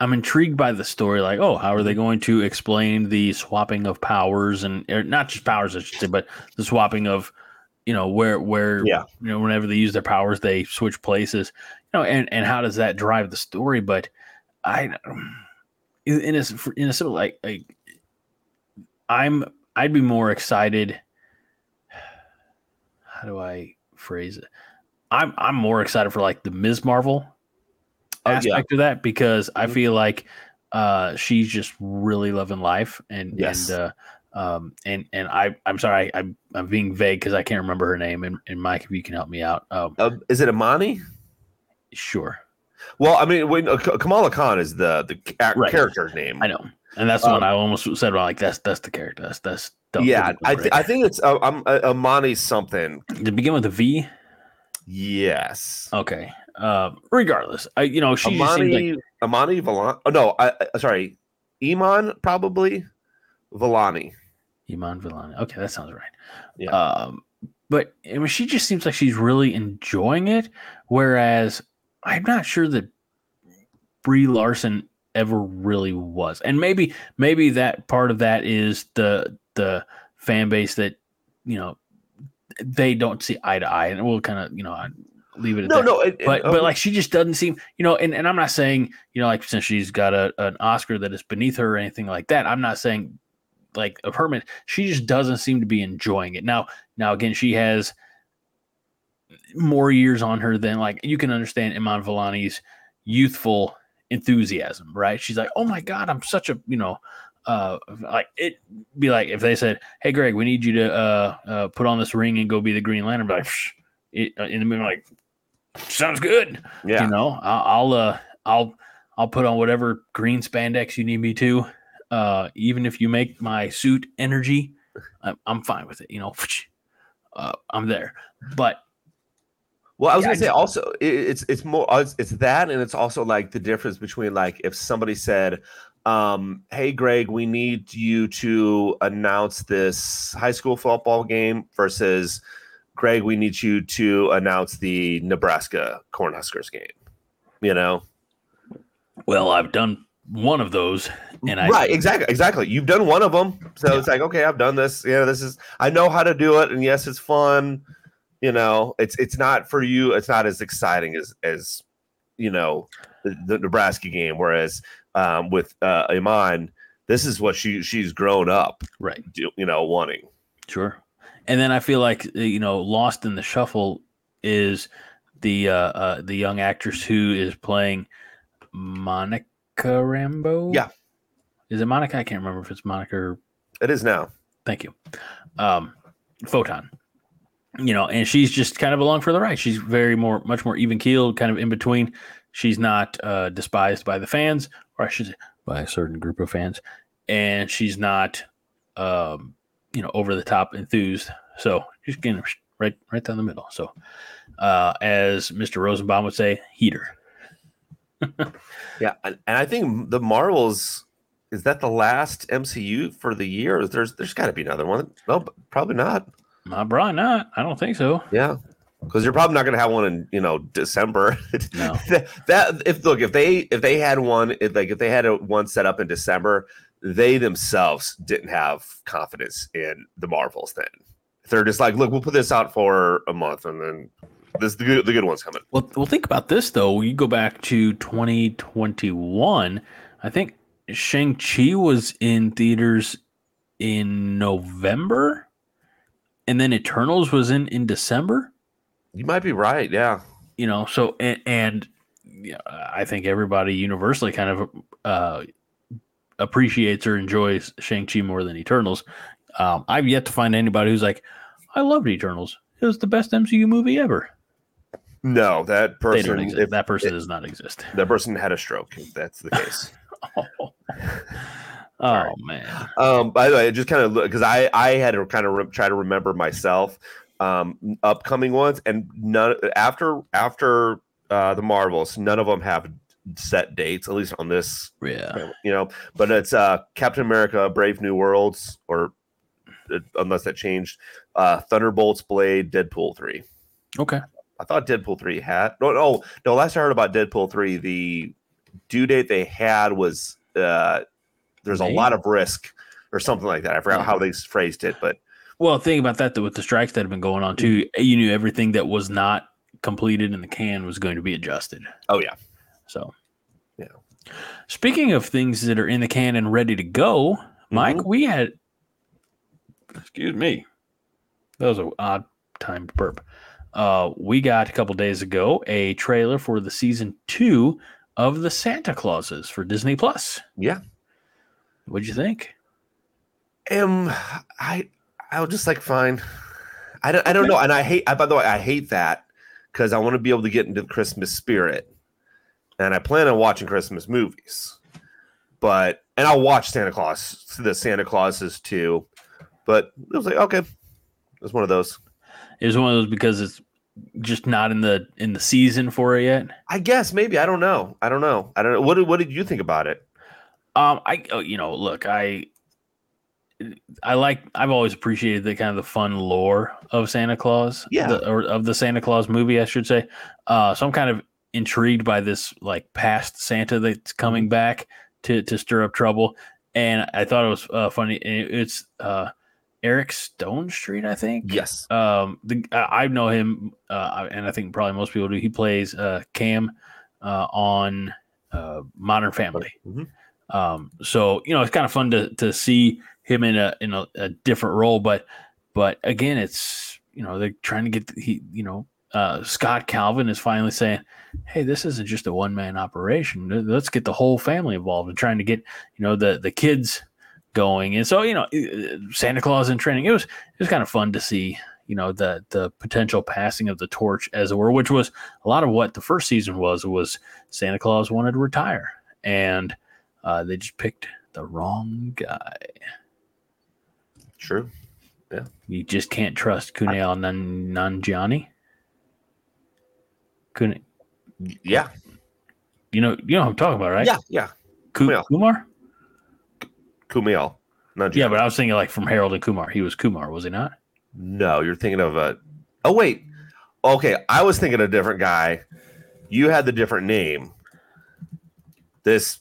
[0.00, 1.20] I'm intrigued by the story.
[1.20, 5.28] Like, oh, how are they going to explain the swapping of powers and or not
[5.28, 7.32] just powers, I should say, but the swapping of,
[7.84, 9.04] you know, where where Yeah.
[9.20, 11.52] you know whenever they use their powers, they switch places.
[11.92, 13.80] You know, and and how does that drive the story?
[13.80, 14.08] But
[14.64, 14.90] I,
[16.06, 16.44] in a
[16.76, 17.74] in a simple like like,
[19.08, 19.44] I'm
[19.74, 21.00] I'd be more excited.
[23.04, 24.44] How do I phrase it?
[25.10, 26.84] I'm I'm more excited for like the Ms.
[26.84, 27.26] Marvel
[28.26, 28.36] Oh, yeah.
[28.36, 29.72] aspect of that because I Mhm.
[29.72, 30.26] feel like
[30.72, 33.70] uh she's just really loving life and Yes.
[33.70, 33.92] and uh
[34.34, 37.86] um and and I I'm sorry I, I'm I'm being vague because I can't remember
[37.86, 40.48] her name and, and Mike if you can help me out um uh, is it
[40.48, 41.00] Amani?
[41.94, 42.38] sure
[42.98, 45.16] Well, I mean, when uh, Kamala Khan is the the
[45.56, 45.70] Right.
[45.70, 46.42] character name.
[46.42, 46.64] I know,
[46.96, 48.12] and that's the one Um, I almost said.
[48.12, 49.22] Well, like that's that's the character.
[49.24, 50.04] That's that's dumb.
[50.04, 53.02] Yeah, I, th- I think it's uh, um, uh, Amani something.
[53.24, 54.06] To begin with a V?
[54.90, 56.32] Yes, Okay.
[56.56, 60.78] Uh, regardless, I you know she just seems like Amani Amani Oh no, I, I
[60.78, 61.18] sorry,
[61.62, 62.84] Iman probably
[63.52, 64.14] Villani.
[64.72, 65.38] Iman Vellani.
[65.42, 66.10] Okay, that sounds right.
[66.56, 66.70] Yeah.
[66.70, 67.22] Um,
[67.68, 70.48] but I mean, she just seems like she's really enjoying it,
[70.86, 71.62] whereas
[72.02, 72.88] I'm not sure that
[74.02, 76.40] Brie Larson ever really was.
[76.40, 79.84] And maybe maybe that part of that is the the
[80.16, 80.96] fan base that
[81.44, 81.76] you know
[82.64, 84.76] they don't see eye to eye, and we'll kind of you know
[85.36, 85.84] leave it at No, that.
[85.84, 88.26] no, it, it- but um, but like she just doesn't seem you know and, and
[88.26, 91.56] i'm not saying you know like since she's got a, an oscar that is beneath
[91.58, 93.16] her or anything like that i'm not saying
[93.76, 96.42] like of her she just doesn't seem to be enjoying it.
[96.44, 97.94] Now now again she has
[99.54, 102.60] more years on her than like you can understand iman vellani's
[103.04, 103.76] youthful
[104.10, 105.20] enthusiasm right?
[105.20, 106.98] She's like oh my god i'm such a you know
[107.48, 108.58] uh like it
[108.98, 111.98] be like if they said hey greg we need you to uh, uh put on
[111.98, 113.48] this ring and go be the green lantern like
[114.12, 115.06] it, uh, in the middle like
[115.76, 116.62] sounds good.
[116.86, 118.74] Yeah, you know I'll, I'll uh i'll
[119.16, 121.64] i'll put on whatever green spandex you need me to
[122.10, 124.72] uh even if you make my suit energy
[125.22, 126.34] i'm, I'm fine with it you know
[127.34, 128.14] uh, i'm there.
[128.56, 128.84] But
[129.98, 132.80] Well, I was Yeah, gonna say also it, it's it's more it's, it's that and
[132.80, 135.60] it's also like the difference between like if somebody said,
[136.08, 142.40] um, "Hey, Greg, we need you to announce this high school football game," versus,
[142.96, 146.96] "Greg, we need you to announce the Nebraska Cornhuskers game."
[147.60, 148.02] You know,
[149.26, 151.10] well i've done one of those
[151.48, 151.90] and i right?
[151.90, 152.66] Exactly, exactly.
[152.68, 153.98] You've done one of them, so Yeah.
[153.98, 155.04] it's like, okay, I've done this.
[155.04, 157.82] Yeah, this is I know how to do it, and yes, it's fun.
[158.40, 160.12] You know, it's it's not for you.
[160.14, 161.82] It's not as exciting as as
[162.36, 162.88] you know
[163.24, 164.36] the, the Nebraska game.
[164.36, 164.82] Whereas
[165.18, 166.70] um, with uh, Iman,
[167.08, 170.28] this is what she she's grown up, right do, you know, wanting.
[170.68, 171.02] Sure.
[171.46, 174.00] And then I feel like uh, you know, lost in the shuffle
[174.42, 174.88] is
[175.40, 178.06] the uh, uh the young actress who is playing
[178.72, 179.44] Monica
[179.84, 180.72] Rambeau.
[180.74, 180.88] Yeah.
[181.70, 182.18] Is it Monica?
[182.18, 183.38] I can't remember if it's Monica or
[183.80, 184.28] It is now.
[184.64, 184.94] thank you.
[185.58, 185.94] Um
[186.46, 186.90] Photon.
[187.78, 189.58] You know, and she's just kind of along for the ride.
[189.58, 192.12] She's very more much more even keeled, kind of in between.
[192.52, 194.68] She's not uh despised by the fans,
[194.98, 195.34] or I should say
[195.64, 196.80] by a certain group of fans,
[197.28, 198.42] and she's not
[198.96, 199.54] um
[199.92, 201.30] you know over the top enthused.
[201.58, 202.42] So she's getting
[202.78, 203.66] right right down the middle.
[203.70, 203.92] So
[204.58, 205.82] uh as Mr.
[205.82, 207.16] Rosenbaum would say, heater.
[209.00, 211.04] Yeah, and, and I think the Marvels
[211.50, 213.86] is that the last MCU for the year.
[213.86, 215.10] There's there's got to be another one.
[215.28, 216.28] No, probably not.
[216.70, 217.50] Uh, probably not.
[217.56, 218.22] I don't think so.
[218.32, 218.56] Yeah,
[219.02, 221.38] because you're probably not going to have one in you know December.
[221.74, 221.94] No.
[222.08, 225.26] that, that- if look if they if they had one if, like if they had
[225.26, 226.66] a, one set up in December,
[227.02, 230.72] they themselves didn't have confidence in the Marvels.
[230.74, 230.86] Then
[231.48, 234.10] they're just like, look, we'll put this out for a month, and then
[234.60, 235.62] this the good, the good ones coming.
[235.70, 237.00] Well, well, think about this though.
[237.00, 239.80] You go back to 2021.
[240.22, 240.54] I think
[240.90, 243.16] Shang Chi was in theaters
[243.78, 245.46] in November,
[246.46, 248.52] and then Eternals was in in December.
[249.18, 249.90] You might be right.
[249.90, 250.20] Yeah,
[250.56, 251.88] You know, so and, and
[252.24, 254.70] yeah, I think everybody universally kind of
[255.04, 255.44] uh,
[256.38, 259.02] appreciates or enjoys Shang Chi more than Eternals.
[259.58, 261.24] Um, I've yet to find anybody who's like,
[261.74, 262.56] I loved Eternals.
[262.80, 264.30] It was the best MCU movie ever.
[265.24, 266.38] no, that person.
[266.38, 267.84] If, that person does not exist.
[267.96, 268.96] that person had a stroke.
[268.96, 269.92] If that's the case.
[272.00, 272.30] Oh, Sorry.
[272.44, 272.88] man.
[272.96, 275.66] Um, by the way, just kind of because I I had to kind of re-
[275.72, 276.96] try to remember myself
[277.40, 282.90] um upcoming ones and none after after uh the Marvels, none of them have
[283.36, 285.50] set dates at least on this Yeah.
[285.62, 289.12] you know but it's uh captain america brave new worlds or
[289.92, 290.98] uh, unless that changed
[291.34, 293.42] uh thunderbolts blade deadpool 3
[293.98, 294.20] Okay.
[294.58, 298.32] i thought deadpool 3 had no no no last i heard about deadpool 3 the
[298.88, 301.00] due date they had was uh
[301.64, 302.72] there's a lot of risk
[303.12, 304.04] or something like that i forgot Yeah.
[304.06, 305.18] how they phrased it but
[305.58, 307.88] Well, think about that though, with the strikes that have been going on too.
[307.96, 309.48] You knew everything that was not
[309.82, 311.82] completed in the can was going to be adjusted.
[312.08, 312.34] oh yeah
[312.86, 313.14] So,
[313.76, 313.86] Yeah.
[314.68, 317.36] Speaking of things that are in the can and ready to go,
[317.70, 318.04] Mike, Mhm.
[318.06, 318.52] we had.
[319.94, 320.64] Excuse me.
[321.58, 322.24] That was an odd
[322.60, 323.24] time to burp.
[323.74, 327.78] Uh, we got a couple days ago a trailer for the season two
[328.16, 330.40] of the Santa Clauses for Disney Plus.
[330.56, 330.80] yeah
[331.86, 332.54] What'd you think?
[333.70, 334.10] um
[334.58, 334.88] i
[335.30, 336.22] i was just like fine
[337.02, 339.24] i don't i don't know and i hate I, by the way i hate that
[339.72, 341.92] because i want to be able to get into the christmas spirit
[342.78, 344.78] and I plan on watching Christmas movies.
[345.60, 349.06] But and I'll watch Santa Claus, the Santa Clauses too.
[349.66, 350.62] But it was like okay,
[351.42, 351.98] it's one of those.
[352.60, 353.60] It was one of those because it's
[354.20, 356.46] just not in the in the season for it yet.
[356.68, 357.96] I guess maybe I don't know.
[358.00, 358.52] I don't know.
[358.54, 358.80] I don't know.
[358.80, 360.06] What did what did you think about it?
[360.76, 362.44] Um, I oh, you know, look, I
[364.02, 368.06] I like I've always appreciated the kind of the fun lore of Santa Claus, Yeah.
[368.08, 370.06] the, or of the Santa Claus movie, I should say.
[370.46, 371.22] Uh, so I'm kind of
[371.54, 374.86] intrigued by this like past Santa that's coming back
[375.24, 376.36] to to stir up trouble,
[376.74, 378.22] and I thought it was uh, funny.
[378.24, 379.30] and It's uh,
[379.82, 381.52] Eric Stonestreet, I think.
[381.52, 381.86] Yes.
[381.90, 385.36] Um, the I know him, uh, and I think probably most people do.
[385.36, 386.70] He plays uh, Cam
[387.22, 388.14] uh, on
[388.52, 389.72] uh, Modern Family.
[389.84, 390.06] Mhm.
[390.50, 393.92] Um, so you know it's kind of fun to to see him in a in
[393.92, 395.26] a, a different role, but
[395.74, 400.30] but again, it's you know they're trying to get he you know uh, Scott Calvin
[400.30, 401.00] is finally saying,
[401.44, 403.66] hey, this isn't just a one man operation.
[403.68, 405.62] Let's get the whole family involved and trying to get
[405.96, 407.02] you know the the kids
[407.52, 407.96] going.
[407.96, 408.46] And so you know
[409.10, 410.06] Santa Claus in training.
[410.06, 413.68] It was it was kind of fun to see you know the the potential passing
[413.68, 415.12] of the torch as it were, which was
[415.44, 417.18] a lot of what the first season was was
[417.50, 418.90] Santa Claus wanted to retire
[419.22, 419.76] and
[420.24, 422.56] uh, they just picked the wrong guy.
[424.38, 424.70] True.
[425.32, 425.44] Yeah.
[425.66, 428.46] You just can't trust Kunail Nan- Nanjiani.
[430.54, 430.80] Kun-
[431.62, 431.88] Yeah.
[432.92, 434.06] you know, you know what I'm talking about, right?
[434.06, 434.18] Yeah.
[434.28, 434.48] Yeah.
[434.92, 435.24] Ku- Kumail.
[435.26, 435.66] Kumar.
[437.08, 437.56] Kumail.
[437.96, 439.68] Not Yeah, but I was thinking like from Harold and Kumar.
[439.68, 440.72] He was Kumar, was he not?
[441.14, 442.38] No, you're thinking of a.
[442.84, 443.24] Oh wait,
[443.82, 444.24] okay.
[444.28, 445.62] I was thinking a different guy.
[446.28, 447.52] You had the different name.
[449.02, 449.40] This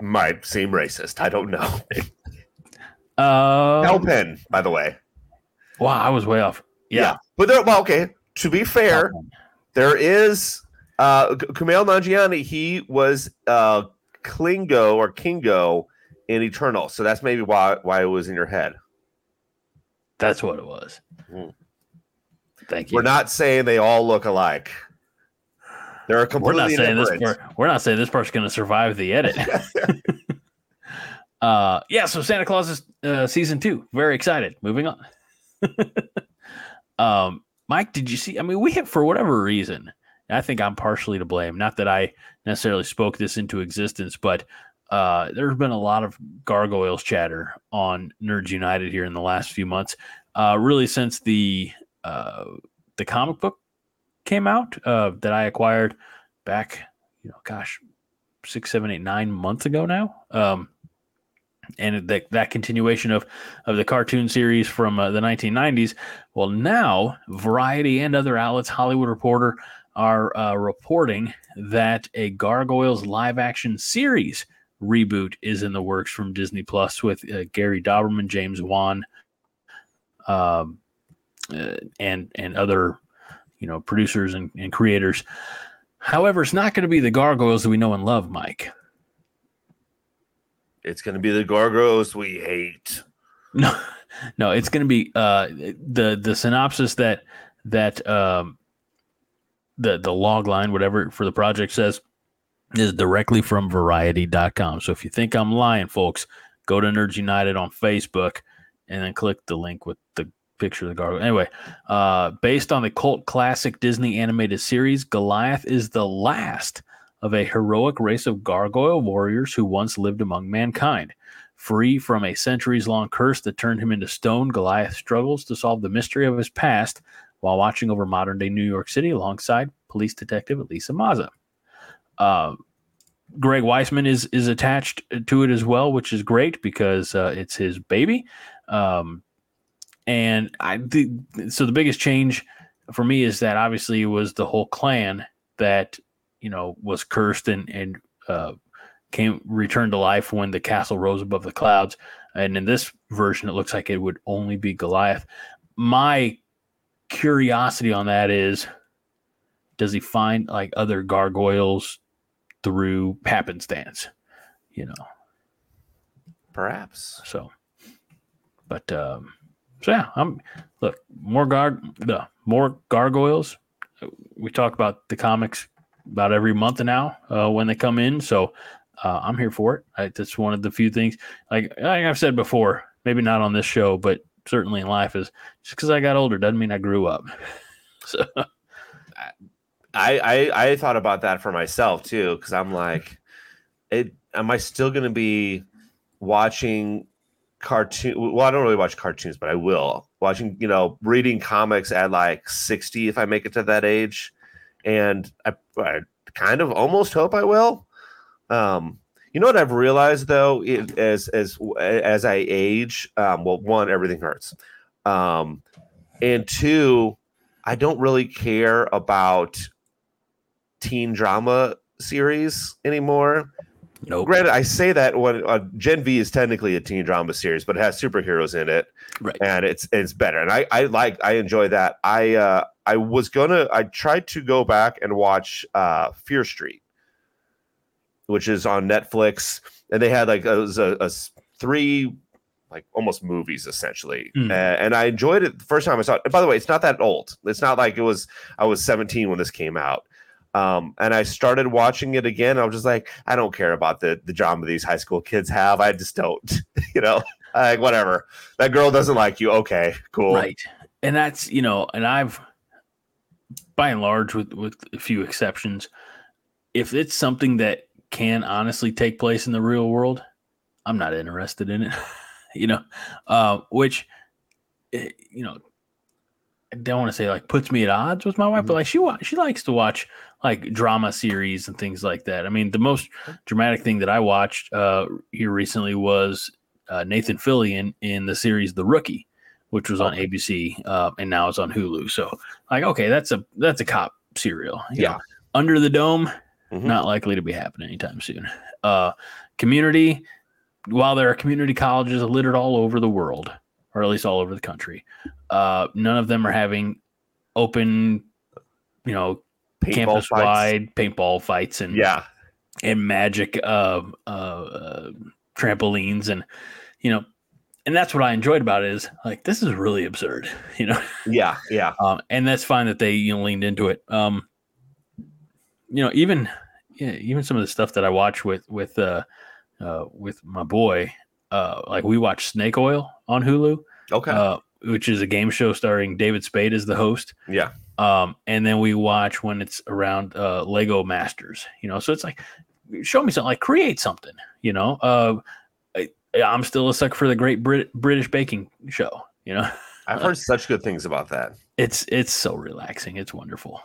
[0.00, 1.20] might seem racist.
[1.20, 1.80] I don't know.
[3.18, 4.96] Uh, Kal Penn, by the way.
[5.78, 6.62] Wow, I was way off.
[6.90, 7.16] Yeah.
[7.36, 7.62] but there.
[7.62, 8.10] Well, okay.
[8.36, 9.10] To be fair,
[9.74, 10.62] there is
[10.98, 12.42] uh Kumail Nanjiani.
[12.42, 13.84] He was uh
[14.22, 15.86] Klingo or Kingo
[16.28, 18.74] in Eternal, so that's maybe why why it was in your head.
[20.18, 21.00] That's what it was.
[21.32, 21.52] Mm.
[22.68, 22.96] Thank you.
[22.96, 24.70] We're not saying they all look alike.
[26.08, 27.10] They're We're completely not saying this.
[27.10, 27.38] different.
[27.38, 29.36] Per- we're not saying this person's going to survive the edit.
[31.42, 32.06] uh, yeah.
[32.06, 33.86] So Santa Claus is uh, season two.
[33.92, 34.54] Very excited.
[34.62, 35.06] Moving on.
[36.98, 38.38] um, Mike, did you see?
[38.38, 39.92] I mean, we have for whatever reason.
[40.28, 41.56] I think I'm partially to blame.
[41.56, 42.12] Not that I
[42.44, 44.44] necessarily spoke this into existence, but
[44.90, 49.52] uh, there's been a lot of gargoyles chatter on Nerds United here in the last
[49.52, 49.96] few months.
[50.34, 51.70] Uh, really, since the
[52.04, 52.44] uh,
[52.96, 53.58] the comic book
[54.24, 55.96] came out uh, that I acquired
[56.44, 56.80] back,
[57.22, 57.80] you know, gosh,
[58.44, 60.14] six, seven, eight, nine months ago now.
[60.30, 60.68] Um,
[61.78, 63.26] and that that continuation of
[63.66, 65.94] of the cartoon series from uh, the 1990s.
[66.34, 69.56] Well, now Variety and other outlets, Hollywood Reporter,
[69.94, 74.46] are uh, reporting that a Gargoyles live action series
[74.82, 79.04] reboot is in the works from Disney Plus with uh, Gary Dauberman, James Wan,
[80.28, 80.78] um,
[81.52, 82.98] uh, and and other
[83.58, 85.24] you know producers and, and creators.
[85.98, 88.70] However, it's not going to be the Gargoyles that we know and love, Mike.
[90.86, 93.02] It's going to be the Gargoyles we hate.
[93.52, 93.78] No,
[94.38, 97.24] no, it's going to be uh, the the synopsis that
[97.66, 98.56] that um,
[99.78, 102.00] the the log line, whatever for the project says,
[102.74, 104.80] is directly from Variety.com.
[104.80, 106.26] So if you think I'm lying, folks,
[106.66, 108.38] go to Nerds United on Facebook
[108.88, 111.22] and then click the link with the picture of the gargoyle.
[111.22, 111.48] Anyway,
[111.88, 116.82] uh, based on the cult classic Disney animated series, Goliath is the last
[117.22, 121.14] of a heroic race of gargoyle warriors who once lived among mankind.
[121.56, 125.80] Free from a centuries long curse that turned him into stone, Goliath struggles to solve
[125.80, 127.00] the mystery of his past
[127.40, 131.30] while watching over modern day New York City alongside police detective Elisa Maza.
[132.18, 132.54] Uh,
[133.40, 137.56] Greg Weisman is is attached to it as well, which is great because uh, it's
[137.56, 138.24] his baby.
[138.68, 139.22] Um,
[140.06, 140.78] and I
[141.48, 142.44] so the biggest change
[142.92, 145.26] for me is that obviously it was the whole clan
[145.58, 145.98] that
[146.46, 147.96] you know was cursed and and
[148.28, 148.52] uh,
[149.10, 151.96] came returned to life when the castle rose above the clouds.
[152.36, 155.26] And in this version, it looks like it would only be Goliath.
[155.74, 156.38] My
[157.08, 158.68] curiosity on that is,
[159.76, 161.98] does he find like other gargoyles
[162.62, 164.06] through happenstance?
[164.70, 165.06] You know,
[166.52, 167.22] Perhaps.
[167.24, 167.50] so.
[168.68, 169.32] But um,
[169.82, 170.40] so yeah, I'm
[170.80, 173.56] look more gar the more gargoyles.
[174.36, 175.66] We talk about the comics
[176.10, 178.20] about every month now uh, when they come in.
[178.20, 178.52] So
[179.02, 179.84] uh, I'm here for it.
[179.96, 181.16] I, that's one of the few things,
[181.50, 185.30] like, like I've said before, maybe not on this show, but certainly in life, is
[185.62, 187.24] just because I got older doesn't mean I grew up.
[188.06, 188.24] So
[189.96, 193.18] I, I I thought about that for myself too because I'm like,
[193.90, 194.14] it.
[194.34, 195.64] Am I still going to be
[196.20, 197.06] watching
[197.58, 198.32] cartoon?
[198.34, 200.56] Well, I don't really watch cartoons, but I will watching.
[200.60, 204.32] You know, reading comics at like 60 if I make it to that age,
[204.86, 206.00] and I, I
[206.34, 207.86] kind of almost hope I will.
[208.48, 209.00] Um,
[209.32, 213.90] you know what I've realized though, it, as as as I age, um, well, one,
[213.90, 214.54] everything hurts,
[215.04, 215.62] um,
[216.22, 217.18] and two,
[217.64, 219.58] I don't really care about
[220.80, 223.50] teen drama series anymore.
[224.02, 224.26] Nope.
[224.26, 227.76] Granted, I say that when uh, Gen V is technically a teen drama series, but
[227.76, 228.86] it has superheroes in it,
[229.20, 229.36] Right.
[229.40, 230.38] and it's it's better.
[230.38, 231.96] And I I like I enjoy that.
[232.04, 236.82] I uh I was gonna I tried to go back and watch uh Fear Street,
[238.26, 241.10] which is on Netflix, and they had like a, it was a, a
[241.58, 242.14] three
[242.70, 244.50] like almost movies essentially, Mm.
[244.50, 246.22] Uh, and I enjoyed it the first time I saw it.
[246.24, 247.36] And by the way, it's not that old.
[247.44, 248.26] It's not like it was
[248.58, 250.04] I was 17 when this came out.
[250.56, 252.58] Um, and I started watching it again.
[252.58, 255.50] I was just like, I don't care about the the drama these high school kids
[255.50, 255.80] have.
[255.80, 256.62] I just don't,
[256.94, 257.22] you know,
[257.54, 258.26] like whatever.
[258.58, 259.50] That girl doesn't like you.
[259.50, 260.34] Okay, cool.
[260.34, 260.58] Right.
[261.02, 262.40] And that's, you know, and I've
[263.76, 265.90] by and large with with a few exceptions,
[266.72, 270.22] if it's something that can honestly take place in the real world,
[270.86, 271.92] I'm not interested in it.
[272.54, 272.82] you know,
[273.26, 274.06] uh, which
[274.94, 275.58] eh, you know,
[276.72, 278.86] I don't want to say like puts me at odds with my wife, but like
[278.86, 280.08] she wa- she likes to watch
[280.44, 282.46] like drama series and things like that.
[282.46, 283.08] I mean, the most
[283.46, 286.50] dramatic thing that I watched uh, here recently was
[286.88, 289.26] uh, Nathan Fillion in the series The Rookie,
[289.70, 292.10] which was on ABC uh, and now it's on Hulu.
[292.10, 292.30] So
[292.70, 294.82] like, okay, that's a that's a cop serial.
[294.92, 295.12] Yeah.
[295.12, 295.18] know.
[295.54, 296.30] Under the Dome,
[296.72, 296.82] Mhm.
[296.82, 298.46] not likely to be happening anytime soon.
[298.82, 299.12] Uh,
[299.56, 300.22] community,
[300.86, 303.50] while there are community colleges littered all over the world,
[303.94, 305.04] or at least all over the country,
[305.50, 307.00] uh, none of them are having
[307.54, 308.22] open,
[309.04, 309.42] you know,
[309.92, 312.24] campus wide paintball fights and Yeah.
[312.82, 315.10] and magic uh, uh, uh,
[315.56, 316.44] trampolines and
[317.00, 317.24] you know
[317.86, 321.00] and that's what i enjoyed about it is like this is really absurd you know
[321.26, 321.56] Yeah.
[321.70, 321.94] Yeah.
[322.00, 324.46] um, and that's fine that they you know leaned into it um
[325.88, 326.48] you know even
[326.90, 329.22] yeah even some of the stuff that i watch with with uh
[329.80, 331.12] uh with my boy
[331.50, 333.78] uh like we watch snake oil on hulu
[334.12, 334.30] Okay.
[334.32, 337.70] uh which is a game show starring david spade as the host yeah.
[337.98, 341.66] Um, and then we watch when it's around uh, Lego Masters.
[341.82, 342.40] You know, so it's like
[343.02, 344.34] show me something, like create something.
[344.62, 345.36] You know, uh,
[345.96, 346.08] I,
[346.42, 349.22] I'm still a sucker for the Great Brit- British Baking Show.
[349.44, 349.70] You know,
[350.06, 351.52] I've heard such good things about that.
[351.76, 353.16] it's it's so relaxing.
[353.16, 353.80] It's wonderful.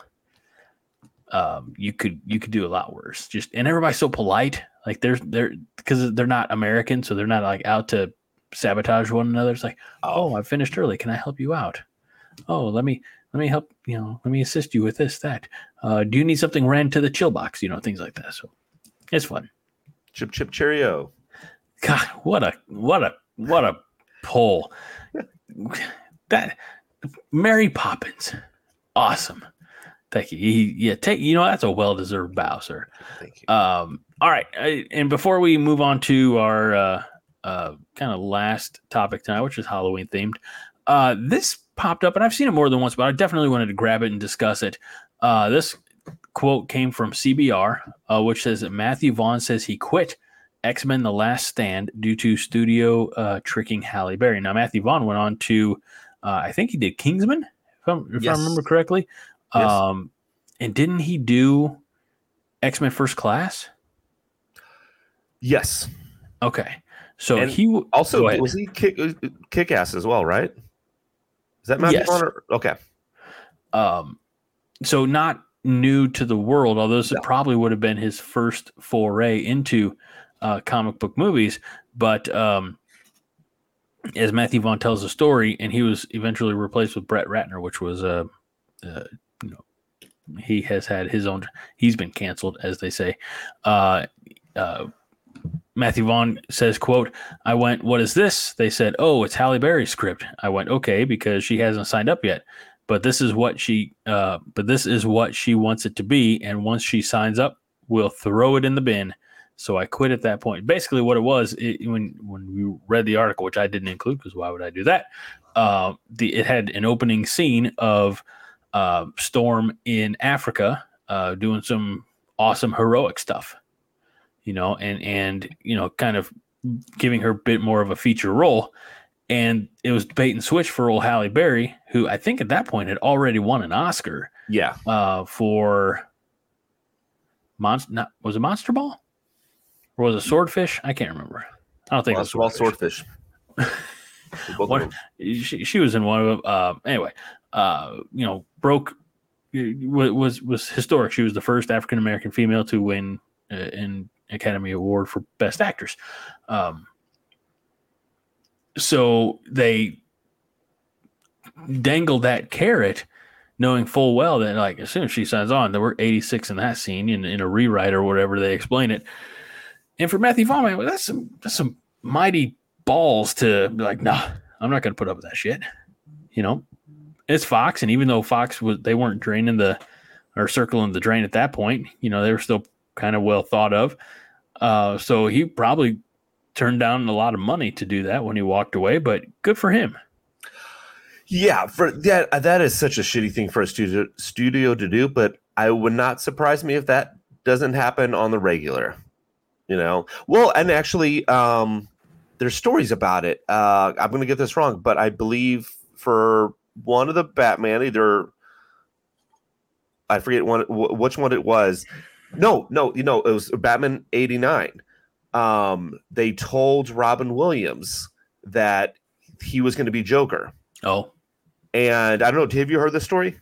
[1.32, 3.28] Um, you could you could do a lot worse.
[3.28, 4.62] Just and everybody's so polite.
[4.86, 8.12] Like they're they're because they're not American, so they're not like out to
[8.54, 9.52] sabotage one another.
[9.52, 10.98] It's like, oh, I finished early.
[10.98, 11.82] Can I help you out?
[12.48, 13.02] Oh, let me
[13.34, 13.74] let me help.
[13.86, 15.48] You know, let me assist you with this that.
[15.84, 17.62] Uh, do you need something ran to the chill box?
[17.62, 18.34] You know, things like that.
[18.34, 18.50] So
[19.12, 19.50] it's fun.
[20.14, 21.12] Chip Chip Cheerio.
[21.82, 23.78] God, what a what a what a
[24.24, 24.72] pull.
[26.30, 26.58] that
[27.32, 28.34] Mary Poppins,
[28.96, 29.44] awesome.
[30.12, 30.38] Thank you.
[30.38, 32.88] He, yeah, take you know that's a well deserved bow, sir.
[33.20, 33.54] Thank you.
[33.54, 37.04] Um, all right, I, and before we move on to our uh,
[37.44, 40.34] uh, kind of last topic tonight, which is Halloween themed,
[40.88, 43.66] uh, this popped up, and I've seen it more than once, but I definitely wanted
[43.66, 44.78] to grab it and discuss it.
[45.20, 45.76] Uh, this
[46.34, 50.16] quote came from CBR, uh, which says that Matthew Vaughn says he quit
[50.64, 54.40] X Men: The Last Stand due to studio uh, tricking Halle Berry.
[54.40, 55.82] Now, Matthew Vaughn went on to,
[56.22, 57.44] uh, I think he did Kingsman,
[57.82, 58.38] if, I'm, if Yes.
[58.38, 59.08] I remember correctly.
[59.56, 59.72] Yes.
[59.72, 60.12] Um,
[60.60, 61.78] and didn't he do
[62.62, 63.70] X Men First Class?
[65.40, 65.90] Yes.
[66.44, 66.76] Okay,
[67.18, 69.00] so And he Also, was he kick
[69.50, 70.54] kick ass as well, right?
[71.72, 72.22] That Matthew Yes.
[72.52, 72.76] Okay.
[73.74, 74.20] um,
[74.84, 77.22] so not new to the world, although this No.
[77.22, 79.96] probably would have been his first foray into
[80.42, 81.60] uh, comic book movies.
[81.96, 82.78] But um,
[84.16, 87.80] as Matthew Vaughn tells the story, and he was eventually replaced with Brett Ratner, which
[87.80, 88.26] was uh,
[88.84, 89.04] uh,
[89.44, 89.64] you know
[90.40, 91.48] he has had his own.
[91.78, 93.18] He's been canceled, as they say.
[93.64, 94.08] Uh,
[94.56, 94.88] uh,
[95.76, 97.12] Matthew Vaughn says, "quote
[97.46, 98.54] I went, what is this?
[98.54, 100.26] They said, oh, it's Halle Berry's script.
[100.40, 102.44] I went, okay, because she hasn't signed up yet."
[102.92, 106.44] but this is what she uh, but this is what she wants it to be
[106.44, 107.58] and once she signs up
[107.88, 109.14] we'll throw it in the bin
[109.56, 113.06] so i quit at that point basically what it was it, when when we read
[113.06, 115.06] the article which i didn't include because why would i do that
[115.56, 118.22] uh, the it had an opening scene of
[118.74, 122.04] uh, storm in africa uh, doing some
[122.38, 123.56] awesome heroic stuff
[124.44, 126.32] you know and and you know kind of
[126.98, 128.74] giving her a bit more of a feature role
[129.30, 132.68] and it was bait and switch for old Halle Berry, who I think at that
[132.68, 134.76] point had already won an Oscar Yeah.
[134.86, 136.08] uh, for
[137.58, 137.94] Monster.
[137.94, 139.02] Not was it Monster Ball
[139.98, 140.80] or was it Swordfish?
[140.84, 141.46] I can't remember.
[141.90, 143.04] I don't think Well, it was well, Swordfish.
[143.56, 143.78] swordfish.
[144.58, 144.92] Both of What- them.
[145.20, 146.42] She, she was in one of them.
[146.46, 147.12] Uh, anyway,
[147.54, 148.94] uh, you know, broke
[149.54, 151.12] wa- was was historic.
[151.12, 153.20] She was the first African American female to win
[153.52, 155.98] uh, an Academy Award for Best Actress.
[156.50, 156.88] Um,
[158.78, 160.00] so they
[161.82, 163.06] dangled that carrot,
[163.60, 166.58] knowing full well that like as soon as she signs on, there were 86 in
[166.58, 169.04] that scene in, in a rewrite or whatever they explain it.
[170.00, 172.56] And for Matthew Vaughn, well, that's some that's some mighty
[172.86, 175.62] balls to be like, nah, I'm not going to put up with that shit.
[176.32, 176.64] You know,
[177.28, 179.80] it's Fox, and even though Fox was, they weren't draining the
[180.36, 181.88] or circling the drain at that point.
[182.00, 182.64] You know, they were still
[182.96, 183.96] kind of well thought of.
[184.62, 185.98] Uh, so he probably
[186.54, 189.00] turned down a lot of money to do that when he walked away.
[189.00, 189.98] But good for him.
[191.28, 195.08] Yeah, for that that is such a shitty thing for a studio studio to do,
[195.08, 198.96] but I would not surprise me if that doesn't happen on the regular.
[199.68, 201.88] You know, well, and actually, um,
[202.38, 203.42] there's stories about it.
[203.48, 206.54] Uh, I'm going to get this wrong, but I believe for
[206.84, 208.28] one of the Batman, either
[210.10, 211.86] I forget one which one it was.
[212.36, 214.72] No, no, you know, it was Batman '89.
[215.34, 218.10] Um, they told Robin Williams
[218.44, 218.96] that
[219.42, 220.52] he was going to be Joker.
[220.84, 221.12] Oh,
[221.74, 223.38] And I don't know, have you heard this story?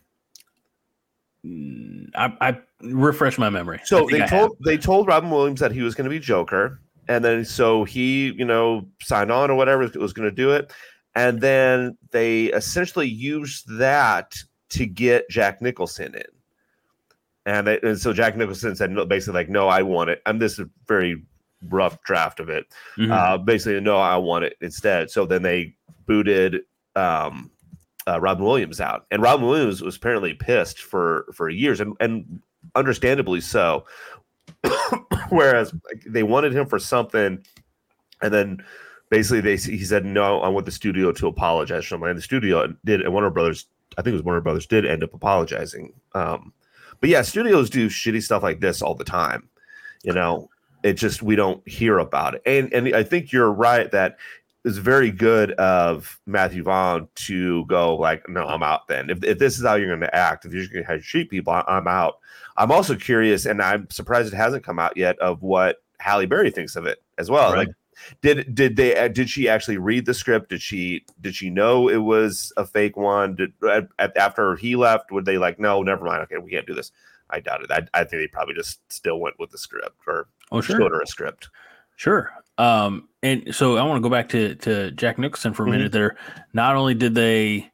[1.44, 3.80] mm, I, I refresh my memory.
[3.84, 4.64] So they I told have.
[4.64, 8.32] they told Robin Williams that he was going to be Joker, and then so he,
[8.32, 10.72] you know, signed on or whatever was going to do it,
[11.14, 14.36] and then they essentially used that
[14.70, 16.22] to get Jack Nicholson in,
[17.46, 20.22] and, they, and so Jack Nicholson said no, basically like, no, I want it.
[20.26, 21.22] And this is a very
[21.68, 22.66] rough draft of it.
[22.96, 23.10] Mhm.
[23.10, 25.10] Uh, basically, no, I want it instead.
[25.10, 25.74] So then they
[26.06, 26.62] booted
[26.96, 27.50] um,
[28.06, 32.40] uh, Robin Williams out, and Robin Williams was apparently pissed for for years, and and
[32.74, 33.84] understandably so.
[35.28, 37.44] Whereas like, they wanted him for something,
[38.22, 38.64] and then
[39.10, 43.02] basically they he said no, I want the studio to apologize and the studio did,
[43.02, 43.66] and Warner Brothers,
[43.98, 45.92] I think it was Warner Brothers, did end up apologizing.
[46.14, 46.52] Um,
[47.00, 49.48] but yeah, studios do shitty stuff like this all the time.
[50.02, 50.48] You know,
[50.82, 54.18] it just we don't hear about it, and and I think you're right that
[54.64, 58.88] it's very good of Matthew Vaughn to go like, no, I'm out.
[58.88, 61.30] Then if, if this is how you're going to act, if you're going to treat
[61.30, 62.18] people, I'm out.
[62.56, 66.50] I'm also curious, and I'm surprised it hasn't come out yet of what Halle Berry
[66.50, 67.52] thinks of it as well.
[67.52, 67.68] Right.
[67.68, 67.76] Like,
[68.22, 70.50] did did they uh, did she actually read the script?
[70.50, 73.36] Did she did she know it was a fake one?
[73.36, 73.52] Did
[73.98, 76.22] at- after he left, would they like, no, never mind.
[76.22, 76.92] Okay, we can't do this.
[77.30, 77.70] I doubt it.
[77.70, 80.78] I, I think they probably just still went with the script or oh, sure.
[80.78, 81.48] showed her a script.
[81.96, 82.32] Sure.
[82.58, 85.92] Um, and so I want to go back to to Jack Nicholson for a minute.
[85.92, 86.16] There,
[86.52, 87.70] not only did they,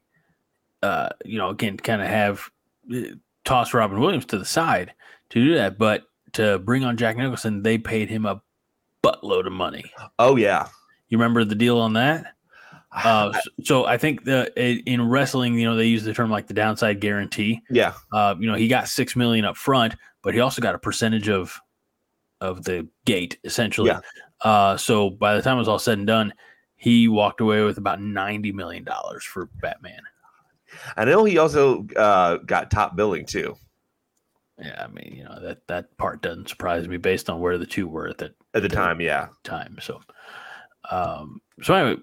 [0.82, 2.50] uh, you know, again, kind of have
[2.94, 3.14] uh,
[3.44, 4.92] toss Robin Williams to the side
[5.30, 8.42] to do that, but to bring on Jack Nicholson, they paid him a
[9.06, 9.84] buttload of money.
[10.18, 10.68] Oh yeah.
[11.08, 12.26] You remember the deal on that?
[13.04, 14.50] Uh, s- so I think the
[14.90, 17.60] in wrestling, you know, they use the term like the downside guarantee.
[17.68, 17.92] yeah.
[18.10, 21.28] Uh, you know, he got six million up front, but he also got a percentage
[21.28, 21.60] of
[22.40, 23.88] of the gate essentially.
[23.90, 24.00] Yeah.
[24.40, 26.32] Uh, so by the time it was all said and done,
[26.76, 30.00] he walked away with about ninety million dollars for Batman.
[30.96, 33.56] I know he also uh, got top billing too
[34.58, 37.66] Yeah, I mean, you know that that part doesn't surprise me based on where the
[37.66, 39.00] two were at that at the time.
[39.00, 39.28] Yeah.
[39.44, 39.76] time.
[39.82, 40.00] So,
[40.90, 42.00] um, so anyway,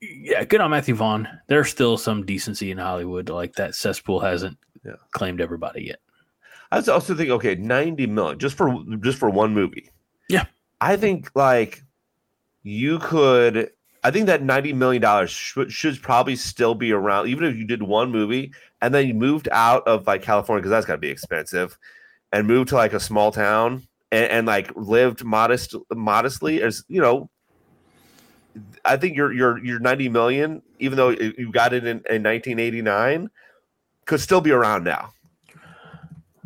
[0.00, 1.28] yeah, good on Matthew Vaughn.
[1.48, 4.92] There's still some decency in Hollywood, like that cesspool hasn't Yeah.
[5.12, 5.98] claimed everybody yet.
[6.70, 9.90] I was also thinking, okay, ninety million just for just for one movie.
[10.28, 10.44] Yeah.
[10.80, 11.82] I think like
[12.62, 13.70] you could.
[14.04, 17.64] I think that ninety million dollars should, should probably still be around, even if you
[17.66, 18.52] did one movie
[18.84, 21.78] and then you moved out of like California because that's got to be expensive,
[22.32, 23.82] and moved to like a small town
[24.12, 27.30] and, and like lived modest modestly as you know.
[28.84, 32.58] I think your your your ninety million, even though you got it in, in nineteen
[32.58, 33.30] eighty nine,
[34.04, 35.10] could still be around now.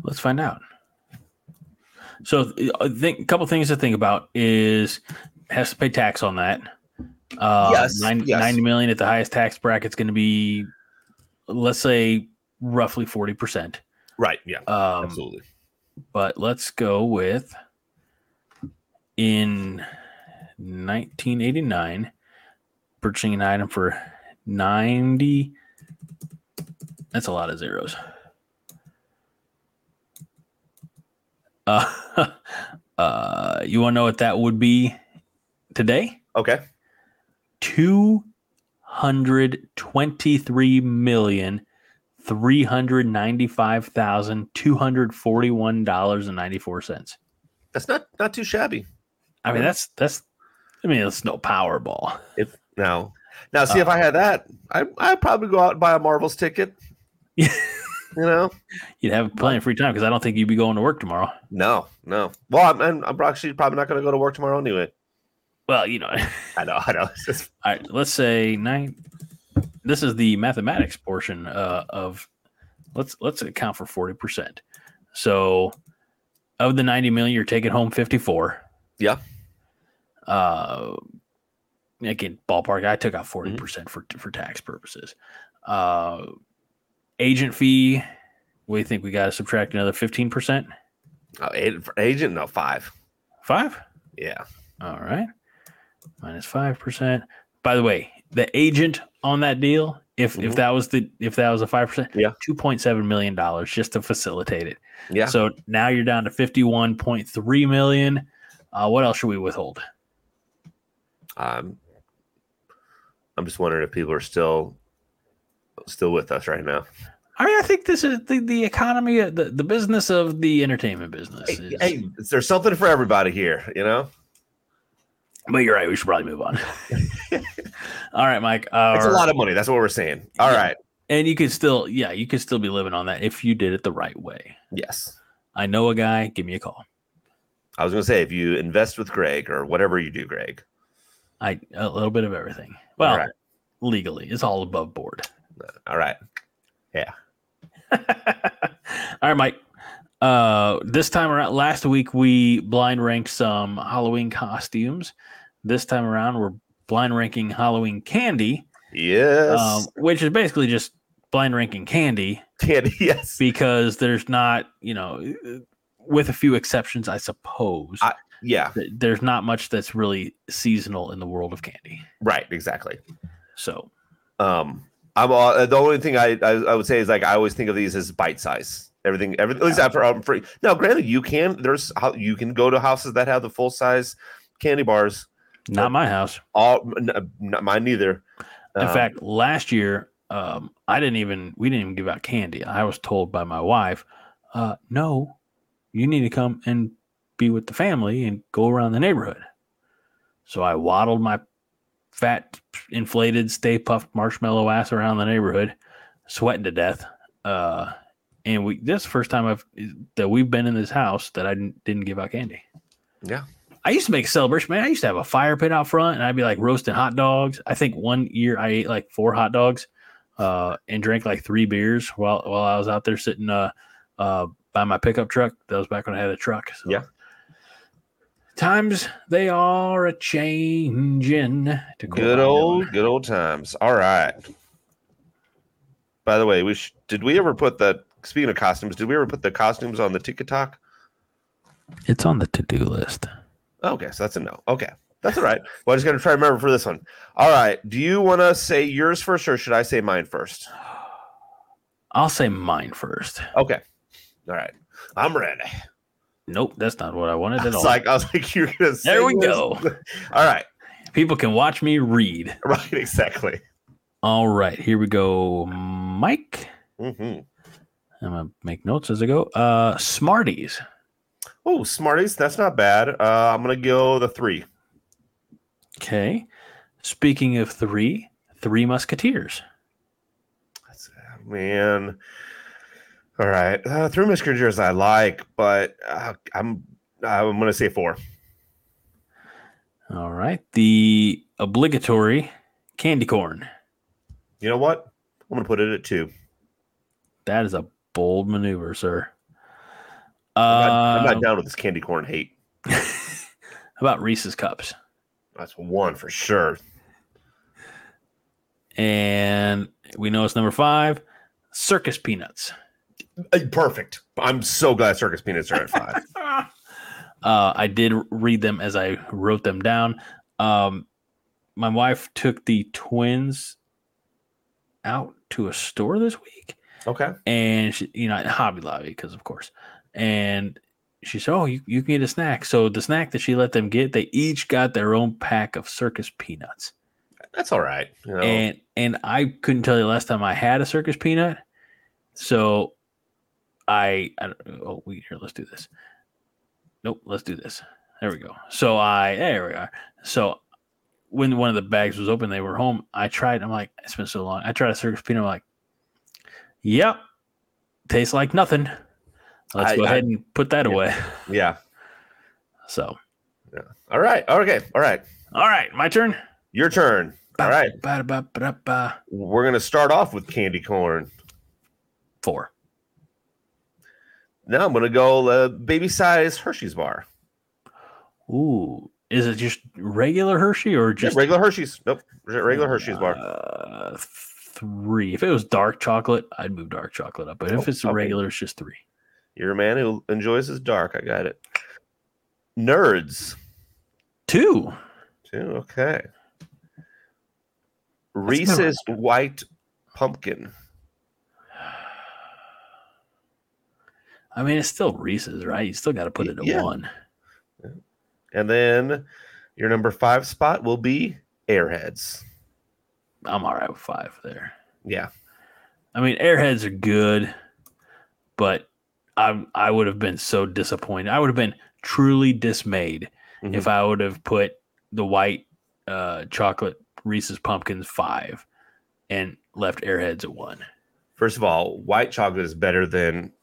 [0.03, 0.61] Let's find out.
[2.23, 5.01] So I think a couple things to think about is
[5.49, 6.61] has to pay tax on that.
[7.37, 8.39] Uh, Yes, nine- yes.
[8.39, 10.65] 90 million at the highest tax bracket is going to be,
[11.53, 12.27] let's say,
[12.61, 13.75] roughly 40%.
[14.17, 14.39] Right.
[14.45, 14.59] Yeah.
[14.67, 15.41] Um, Absolutely.
[16.13, 17.53] but let's go with
[19.17, 19.77] in
[20.57, 22.11] 1989
[23.01, 24.01] purchasing an item for
[24.45, 25.53] 90
[27.11, 27.95] that's a lot of zeros
[31.67, 31.93] uh,
[32.97, 34.95] uh you want to know what that would be
[35.75, 36.59] today Okay.
[38.89, 41.61] Hundred twenty-three million
[42.23, 47.17] three hundred ninety-five thousand two hundred forty-one dollars and ninety-four cents.
[47.71, 48.85] That's not not too shabby.
[49.45, 50.23] I mean, that's that's.
[50.83, 52.19] I mean, it's no Powerball.
[52.35, 53.13] If now
[53.53, 56.35] now see if I had that, I I'd probably go out and buy a Marvels
[56.35, 56.73] ticket.
[57.35, 57.53] Yeah.
[58.17, 58.49] You know?
[59.01, 60.99] You'd have plenty of free time because I don't think you'd be going to work
[60.99, 61.29] tomorrow.
[61.51, 62.31] No, no.
[62.49, 64.91] Well, I'm I'm, I'm actually probably not going to go to work tomorrow anyway.
[65.69, 66.09] Well, you know.
[66.57, 67.07] I know, I know.
[67.27, 68.95] Just, All right, let's say nine.
[69.83, 72.27] This is the mathematics portion uh, of.
[72.95, 74.63] Let's let's account for forty percent.
[75.13, 75.71] So,
[76.59, 78.59] of the ninety million, you're taking home fifty four.
[78.97, 79.17] yeah.
[80.25, 80.95] Uh,
[82.01, 82.83] again, ballpark.
[82.83, 85.13] I took out 40 percent for for tax purposes.
[85.67, 86.25] Uh,
[87.19, 88.03] agent fee.
[88.65, 89.03] We think?
[89.03, 90.65] We got to subtract another fifteen percent.
[91.39, 91.49] Oh,
[91.97, 92.91] agent, no five.
[93.43, 93.79] Five.
[94.17, 94.45] Yeah.
[94.81, 95.27] All right.
[96.21, 97.23] Minus five percent.
[97.63, 100.55] By the way, the agent on that deal, if if Mhm.
[100.55, 102.31] that was the if that was a five percent, Yeah.
[102.43, 104.77] two point seven million dollars just to facilitate it.
[105.09, 105.25] Yeah.
[105.25, 108.27] So now you're down to fifty one point three million.
[108.71, 109.81] Uh, what else should we withhold?
[111.37, 111.77] Um,
[113.37, 114.77] I'm just wondering if people are still
[115.87, 116.85] still with us right now.
[117.37, 121.11] I mean, I think this is the, the economy, the, the business of the entertainment
[121.11, 121.49] business.
[121.49, 124.09] Hey, Is, hey, there's something for everybody here, you know.
[125.47, 125.87] But you're right.
[125.89, 126.59] We should probably move on.
[128.13, 128.67] All right, Mike.
[128.71, 129.53] It's a lot of money.
[129.53, 130.27] That's what we're saying.
[130.37, 130.57] All Yeah.
[130.57, 130.77] right.
[131.09, 133.73] and you could still, yeah, you could still be living on that if you did
[133.73, 134.55] it the right way.
[134.71, 135.17] Yes.
[135.55, 136.27] I know a guy.
[136.27, 136.83] Give me a call.
[137.77, 140.63] I was going to say if you invest with Greg or whatever you do, Greg.
[141.41, 142.75] I a little bit of everything.
[142.97, 143.29] Well, right.
[143.81, 145.21] legally, it's all above board.
[145.87, 146.17] All right.
[146.93, 147.11] Yeah.
[147.91, 147.99] all
[149.23, 149.55] right, Mike.
[150.21, 155.13] Uh, this time around, last week we blind ranked some Halloween costumes.
[155.63, 156.53] This time around, we're
[156.87, 159.59] blind ranking Halloween candy, Yes.
[159.59, 160.91] um, which is basically just
[161.31, 162.91] blind ranking candy Candy.
[162.99, 163.37] Yes.
[163.37, 165.33] because there's not, you know,
[165.99, 167.99] with a few exceptions, I suppose.
[168.01, 168.71] I- Yeah.
[168.73, 172.01] th- there's not much that's really seasonal in the world of candy.
[172.21, 172.45] Right.
[172.51, 172.97] Exactly.
[173.55, 173.91] So,
[174.39, 177.53] Um, I'm all, the only thing I, I I would say is like I always
[177.53, 178.88] think of these as bite size.
[179.05, 179.61] Everything, everything.
[179.61, 180.43] At least after um, free.
[180.61, 181.61] Now, granted, you can.
[181.61, 184.15] There's how you can go to houses that have the full size
[184.59, 185.27] candy bars.
[185.69, 186.39] not my house.
[186.53, 188.23] All n- not mine neither.
[188.75, 192.63] In Um, fact, last year, um, I didn't even we didn't even give out candy.
[192.63, 194.05] I was told by my wife,
[194.53, 195.37] uh, "No,
[195.93, 196.91] you need to come and
[197.37, 199.41] be with the family and go around the neighborhood."
[200.43, 201.39] So I waddled my
[202.11, 205.73] fat, inflated, Stay Puft marshmallow ass around the neighborhood,
[206.27, 207.05] sweating to death.
[207.45, 207.93] Uh,
[208.49, 209.65] and we this the first time I've
[210.15, 212.61] that we've been in this house that I didn't, didn't give out candy.
[213.23, 213.43] Yeah.
[213.85, 214.83] I used to make a celebration, man.
[214.83, 217.15] I used to have a fire pit out front and I'd be like roasting hot
[217.15, 217.61] dogs.
[217.65, 219.87] I think one year I ate like four hot dogs
[220.37, 223.71] uh, and drank like three beers while while I was out there sitting uh,
[224.17, 225.53] uh, by my pickup truck.
[225.67, 226.71] That was back when I had a truck.
[226.73, 226.89] So.
[226.89, 227.03] Yeah.
[228.55, 231.65] Times they are a changing.
[231.99, 233.75] To Good old, good old times.
[233.75, 234.33] All right.
[236.25, 238.95] By the way, we sh- did we ever put the speaking of costumes?
[238.95, 240.79] Did we ever put the costumes on the TikTok?
[242.05, 243.25] It's on the to do list.
[243.83, 244.61] Okay, so that's a no.
[244.67, 244.89] Okay,
[245.21, 245.61] that's all right.
[245.85, 246.99] Well, I just got to try to remember for this one.
[247.35, 247.79] All right.
[247.89, 250.67] Do you want to say yours first, or should I say mine first?
[252.11, 253.41] I'll say mine first.
[253.55, 253.79] Okay.
[254.47, 254.71] All right.
[255.15, 255.61] I'm ready.
[256.47, 257.83] Nope, that's not what I wanted at It's all.
[257.83, 258.95] like I was like, you're gonna.
[258.95, 259.45] Say There we yours?
[259.55, 259.69] go.
[260.33, 260.65] All right.
[261.13, 262.55] People can watch me read.
[262.65, 262.93] Right.
[262.93, 263.61] Exactly.
[264.21, 265.65] All right, here we go.
[265.67, 266.67] Mike.
[266.99, 267.39] hmm
[268.21, 269.43] I'm gonna make notes as I go.
[269.43, 270.81] Uh Smarties.
[271.65, 272.35] Oh, Smarties.
[272.35, 273.09] That's not bad.
[273.09, 274.65] Uh, I'm gonna go the three.
[276.01, 276.45] Okay.
[277.01, 278.29] Speaking of three,
[278.61, 279.61] three musketeers.
[280.87, 281.09] That's,
[281.45, 282.17] man.
[283.39, 283.85] All right.
[283.87, 286.83] Uh, three Musketeers I like, but uh, I'm
[287.23, 288.17] I'm gonna say four.
[290.09, 290.59] All right.
[290.73, 292.51] The obligatory
[292.97, 293.65] candy corn.
[294.59, 295.05] You know what?
[295.49, 296.29] I'm gonna put it at two.
[297.45, 297.85] That is a
[298.19, 299.29] bold maneuver, sir.
[300.57, 302.51] I'm not, I'm not down with this candy corn hate.
[302.85, 302.99] how
[304.01, 304.93] about Reese's cups?
[305.55, 306.77] That's one for sure.
[308.97, 311.21] And we know it's number five,
[311.71, 312.73] circus peanuts.
[313.71, 314.19] Perfect.
[314.37, 316.23] I'm so glad circus peanuts are at five.
[317.41, 320.19] Uh, I did read them as I wrote them down.
[320.59, 321.07] Um,
[321.77, 323.77] my wife took the twins
[325.05, 326.75] out to a store this week,
[327.07, 327.33] okay.
[327.45, 329.71] and she, you know, at Hobby Lobby, because of course,
[330.13, 330.79] and
[331.23, 333.71] she said, "Oh, you, you can get a snack." So the snack that she let
[333.71, 336.93] them get, they each got their own pack of circus peanuts.
[337.53, 338.07] That's all right.
[338.25, 341.17] You know, and and I couldn't tell you the last time I had a circus
[341.17, 341.57] peanut.
[342.33, 342.93] So
[343.87, 345.89] I, I don't, oh wait here let's do this.
[347.03, 347.81] Nope, let's do this.
[348.21, 348.55] There we go.
[348.69, 349.91] So I there we are.
[350.23, 350.59] So
[351.29, 353.05] when one of the bags was open, they were home.
[353.13, 353.61] I tried.
[353.61, 354.61] I'm like, it's been so long.
[354.63, 355.43] I tried a circus peanut.
[355.43, 355.63] I'm like,
[356.81, 357.17] yep,
[358.07, 358.89] tastes like nothing.
[359.73, 360.91] Let's I- go I- ahead and put that yeah.
[360.91, 361.15] away.
[361.49, 361.77] yeah.
[362.87, 363.17] So
[363.73, 363.81] Yeah.
[364.11, 364.43] All right.
[364.49, 364.81] Okay.
[364.95, 365.21] All right.
[365.53, 366.35] all right, my turn.
[366.71, 367.33] Your turn.
[367.59, 367.91] All right.
[368.01, 369.19] Ba, ba, ba, ba, ba.
[369.29, 371.29] We're gonna start off with candy corn.
[372.41, 372.71] Four.
[374.67, 377.25] Now I'm gonna go uh, baby size Hershey's bar.
[378.49, 381.99] Ooh, is it just regular Hershey or Just just regular Hershey's.
[382.05, 382.21] Nope.
[382.45, 383.35] Regular Hershey's bar.
[383.35, 384.17] Uh,
[384.79, 385.33] three.
[385.33, 387.59] If it was dark chocolate, I'd move dark chocolate up.
[387.59, 388.13] But if Oh, it's okay.
[388.13, 388.95] regular, it's just three.
[389.55, 391.15] You're a man who enjoys his dark.
[391.15, 391.59] I got it.
[392.77, 393.55] Nerds.
[394.47, 394.93] Two.
[395.43, 395.57] Two.
[395.57, 396.21] Okay.
[398.33, 399.63] Reese's white
[400.15, 400.71] pumpkin.
[404.55, 405.85] I mean, it's still Reese's, right?
[405.87, 406.81] You still got to put it at Yeah.
[406.83, 407.09] one.
[408.53, 409.25] And then
[409.75, 412.43] your number five spot will be Airheads.
[413.45, 414.73] I'm all right with five there.
[415.05, 415.29] Yeah.
[416.13, 417.53] I mean, Airheads are good,
[418.57, 418.89] but
[419.37, 421.29] I I would have been so disappointed.
[421.29, 423.29] I would have been truly dismayed
[423.63, 423.75] Mhm.
[423.75, 424.73] if I would have put
[425.11, 425.67] the white
[426.07, 428.65] uh, chocolate Reese's pumpkins five
[429.29, 430.79] and left Airheads at one.
[431.35, 433.53] First of all, white chocolate is better than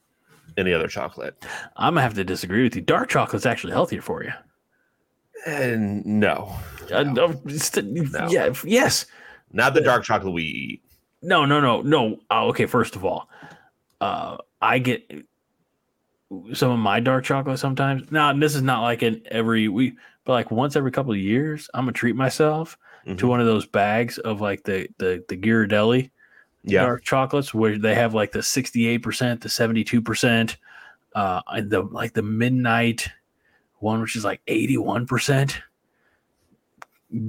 [0.57, 1.35] any other chocolate.
[1.77, 2.83] I'm gonna have to disagree with you.
[2.83, 4.33] Dark chocolate's actually healthier for you.
[5.47, 6.55] And no,
[6.93, 7.29] Uh, no,
[8.31, 8.53] Yeah.
[8.65, 9.07] Yes.
[9.53, 10.83] Not the dark chocolate we eat.
[11.23, 11.45] No.
[11.45, 11.61] No.
[11.61, 11.83] No.
[11.83, 12.19] No.
[12.31, 12.67] Oh, okay.
[12.67, 13.29] First of all,
[14.01, 15.11] uh, I get
[16.53, 18.11] some of my dark chocolate sometimes.
[18.11, 19.95] Now, this is not like an every week,
[20.25, 22.77] but like once every couple of years, I'm gonna treat myself
[23.07, 23.29] to Mhm.
[23.29, 26.11] one of those bags of like the the the Ghirardelli
[26.65, 26.83] Yeah.
[26.83, 30.57] dark chocolates where they have like the 68%, the 72%,
[31.15, 33.09] uh, and the like the midnight
[33.79, 35.63] one, which is like 81%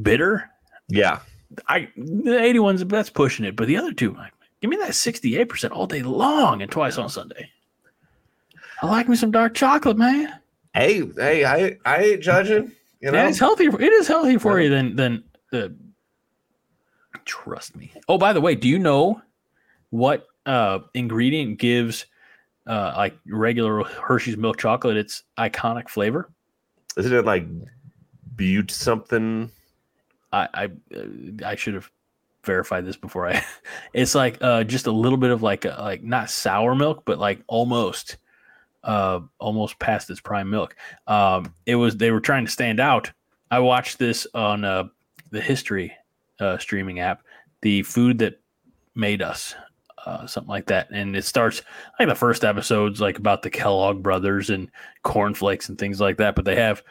[0.01, 0.49] bitter.
[0.87, 1.19] Yeah.
[1.67, 5.71] I the 81's that's pushing it, but the other two, like, give me that 68%
[5.71, 7.49] all day long and twice on Sunday.
[8.81, 10.39] I like me some dark chocolate, man.
[10.73, 12.71] Hey, hey, I I ain't judging.
[13.01, 13.65] You know, Yeah, it's healthy.
[13.65, 15.75] It is healthy for you than than the.
[17.25, 17.91] Trust me.
[18.07, 19.21] Oh, by the way, do you know
[19.89, 22.05] what uh ingredient gives
[22.67, 26.29] uh like regular Hershey's milk chocolate its iconic flavor?
[26.97, 27.45] isn't it like
[28.35, 29.51] butte something?
[30.37, 30.65] I I
[30.95, 31.89] uh, I should have
[32.43, 33.43] verified this before I.
[33.93, 37.19] It's like uh just a little bit of like a, like not sour milk, but
[37.19, 38.17] like almost
[38.83, 40.75] uh almost past its prime milk.
[41.07, 43.11] Um, it was they were trying to stand out.
[43.51, 44.85] I watched this on uh
[45.31, 45.93] the history
[46.39, 47.23] uh streaming app,
[47.61, 48.39] the food that
[48.95, 49.55] made us.
[50.05, 51.61] Uh, something like that, and it starts
[51.99, 54.71] like the first episode's like about the Kellogg brothers and
[55.03, 56.33] cornflakes and things like that.
[56.33, 56.81] But they have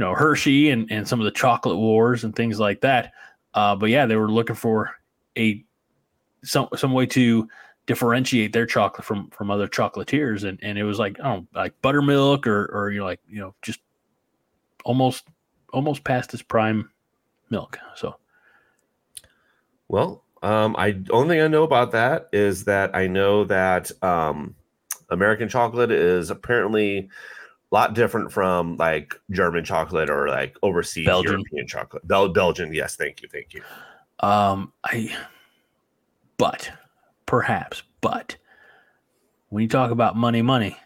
[0.00, 3.12] you know Hershey and, and some of the chocolate wars and things like that.
[3.52, 4.92] Uh, but yeah, they were looking for
[5.36, 5.62] a
[6.42, 7.46] some some way to
[7.84, 12.46] differentiate their chocolate from from other chocolatiers, and and it was like don't like buttermilk
[12.46, 13.80] or or you know like you know just
[14.86, 15.28] almost
[15.74, 16.90] almost past its prime
[17.50, 17.78] milk.
[17.94, 18.16] So
[19.88, 24.54] Well, um, I only thing I know about that is that I know that um,
[25.10, 27.10] American chocolate is apparently
[27.70, 31.32] a lot different from like German chocolate or like overseas Belgian.
[31.32, 32.06] European chocolate.
[32.06, 33.62] Bel- Belgian, yes, thank you, thank you.
[34.20, 35.14] um I
[36.36, 36.70] but
[37.26, 38.36] perhaps but
[39.50, 40.76] when you talk about money money,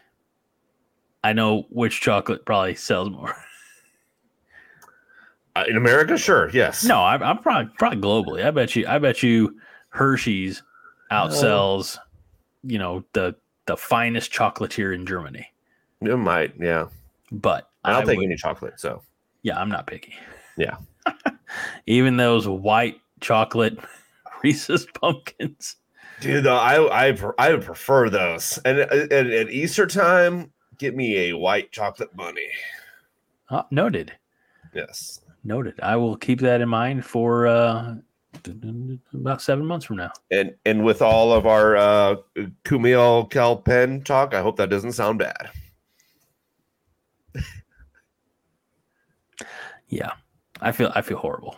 [1.23, 3.35] I know which chocolate probably sells more.
[5.55, 6.83] Uh, in America, sure, yes.
[6.83, 8.45] No, I, I'm probably probably globally.
[8.45, 8.85] I bet you.
[8.87, 9.57] I bet you
[9.89, 10.61] Hershey's
[11.11, 11.97] outsells,
[12.63, 15.47] you know, the the finest chocolatier in Germany.
[16.07, 16.87] It might, yeah.
[17.31, 19.01] But I don't take would- any chocolate, so
[19.43, 20.15] Yeah, I'm not picky.
[20.57, 20.77] Yeah.
[21.85, 23.77] Even those white chocolate
[24.43, 25.75] Reese's pumpkins.
[26.21, 28.57] dude, though, I I I would prefer those.
[28.65, 32.49] And and at Easter time, get me a white chocolate bunny.
[33.51, 34.11] Oh, noted.
[34.73, 35.21] Yes.
[35.43, 35.79] Noted.
[35.81, 37.95] I will keep that in mind for uh,
[39.13, 40.11] about seven months from now.
[40.31, 42.15] And and with all of our uh
[42.63, 45.49] Kumail Kal Penn talk, I hope that doesn't sound bad.
[49.87, 50.11] Yeah,
[50.61, 51.57] I feel I feel horrible.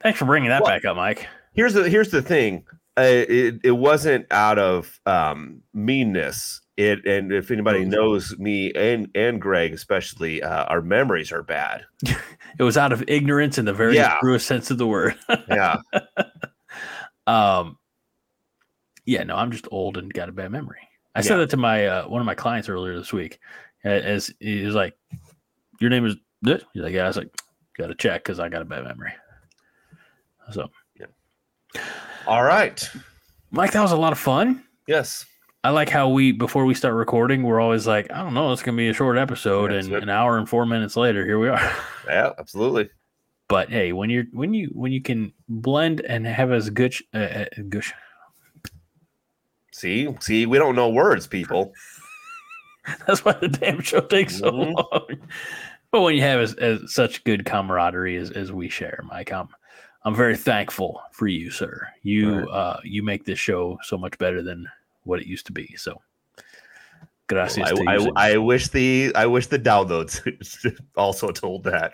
[0.00, 1.28] Thanks for bringing that Well- back up, Mike.
[1.54, 2.64] Here's the here's the thing.
[2.98, 6.60] Uh, it it wasn't out of um meanness.
[6.78, 7.88] it and if anybody Mhm.
[7.88, 11.84] knows me and and Greg especially, uh, our memories are bad.
[12.58, 14.16] It was out of ignorance in the very Yeah.
[14.20, 15.14] truest sense of the word.
[15.48, 15.76] Yeah,
[17.26, 17.78] um,
[19.06, 20.86] yeah, no, I'm just old and got a bad memory.
[21.14, 23.38] I said that to my uh, one of my clients earlier this week.
[23.84, 24.94] As he was like,
[25.80, 27.34] "Your name is this?" He's like, "Yeah." I was like,
[27.76, 29.12] "Got to check because I got a bad memory."
[30.52, 30.68] So,
[30.98, 31.06] yeah.
[32.26, 32.88] all right.
[33.50, 34.62] Mike, that was a lot of fun.
[34.86, 35.24] Yes,
[35.64, 38.62] I like how we before we start recording, we're always like, "I don't know, it's
[38.62, 40.02] gonna be a short episode," That's and it.
[40.02, 41.72] an hour and four minutes later, here we are.
[42.06, 42.90] yeah, absolutely.
[43.48, 47.18] but hey, when you're when you when you can blend and have as good uh,
[47.18, 47.92] uh, gush,
[49.72, 51.72] See, see, we don't know words, people.
[53.06, 54.74] That's why the damn show takes so Mhm.
[54.74, 55.28] long.
[55.90, 59.48] But when you have as, as such good camaraderie as, as we share, Mike, I'm
[60.04, 61.86] I'm very thankful for you, sir.
[62.02, 62.48] You Right.
[62.48, 64.66] uh you make this show so much better than
[65.04, 65.74] what it used to be.
[65.76, 66.00] So
[67.28, 68.12] gracias I, to you.
[68.16, 68.32] I.
[68.32, 70.20] I wish the I wish the downloads
[70.96, 71.92] also told that.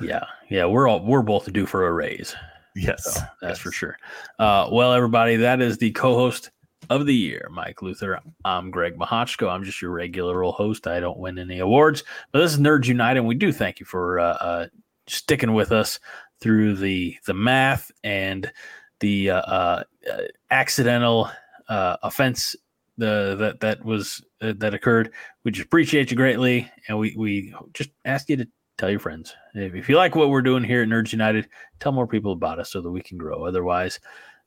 [0.00, 2.34] yeah, yeah, we're all we're both due for a raise.
[2.76, 3.96] Yes, So that's for sure.
[4.38, 6.50] Uh, well, everybody, that is the co-host
[6.90, 8.20] of the year, Mike Luther.
[8.44, 9.48] I'm Greg Mahochko.
[9.48, 10.88] I'm just your regular old host.
[10.88, 13.86] I don't win any awards, but this is Nerds United, and we do thank you
[13.86, 14.66] for uh, uh,
[15.06, 16.00] sticking with us
[16.40, 18.52] through the the math and
[18.98, 19.82] the uh, uh,
[20.50, 21.30] accidental
[21.68, 22.56] uh, offense
[22.98, 25.12] the that that was uh, that occurred.
[25.44, 29.34] We just appreciate you greatly, and we we just ask you to tell your friends
[29.54, 32.58] if, if you like what we're doing here at Nerds United tell more people about
[32.58, 33.44] us so that we can grow.
[33.44, 34.00] Otherwise,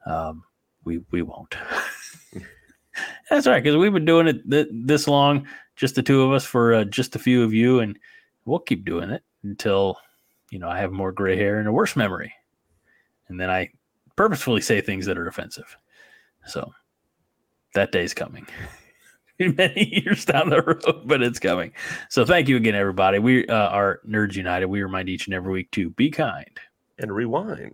[0.05, 0.43] um,
[0.83, 1.55] we we won't.
[3.29, 6.45] That's right, because we've been doing it th- this long, just the two of us
[6.45, 7.97] for uh, just a few of you, and
[8.45, 9.97] we'll keep doing it until
[10.51, 12.33] you know I have more gray hair and a worse memory,
[13.27, 13.69] and then I
[14.15, 15.75] purposefully say things that are offensive.
[16.45, 16.71] So
[17.73, 18.45] that day's coming.
[19.39, 21.71] Many years down the road, but it's coming.
[22.09, 23.17] So thank you again, everybody.
[23.17, 24.67] We uh, are Nerds United.
[24.67, 26.59] We remind each and every week to be kind.
[26.99, 27.73] and rewind.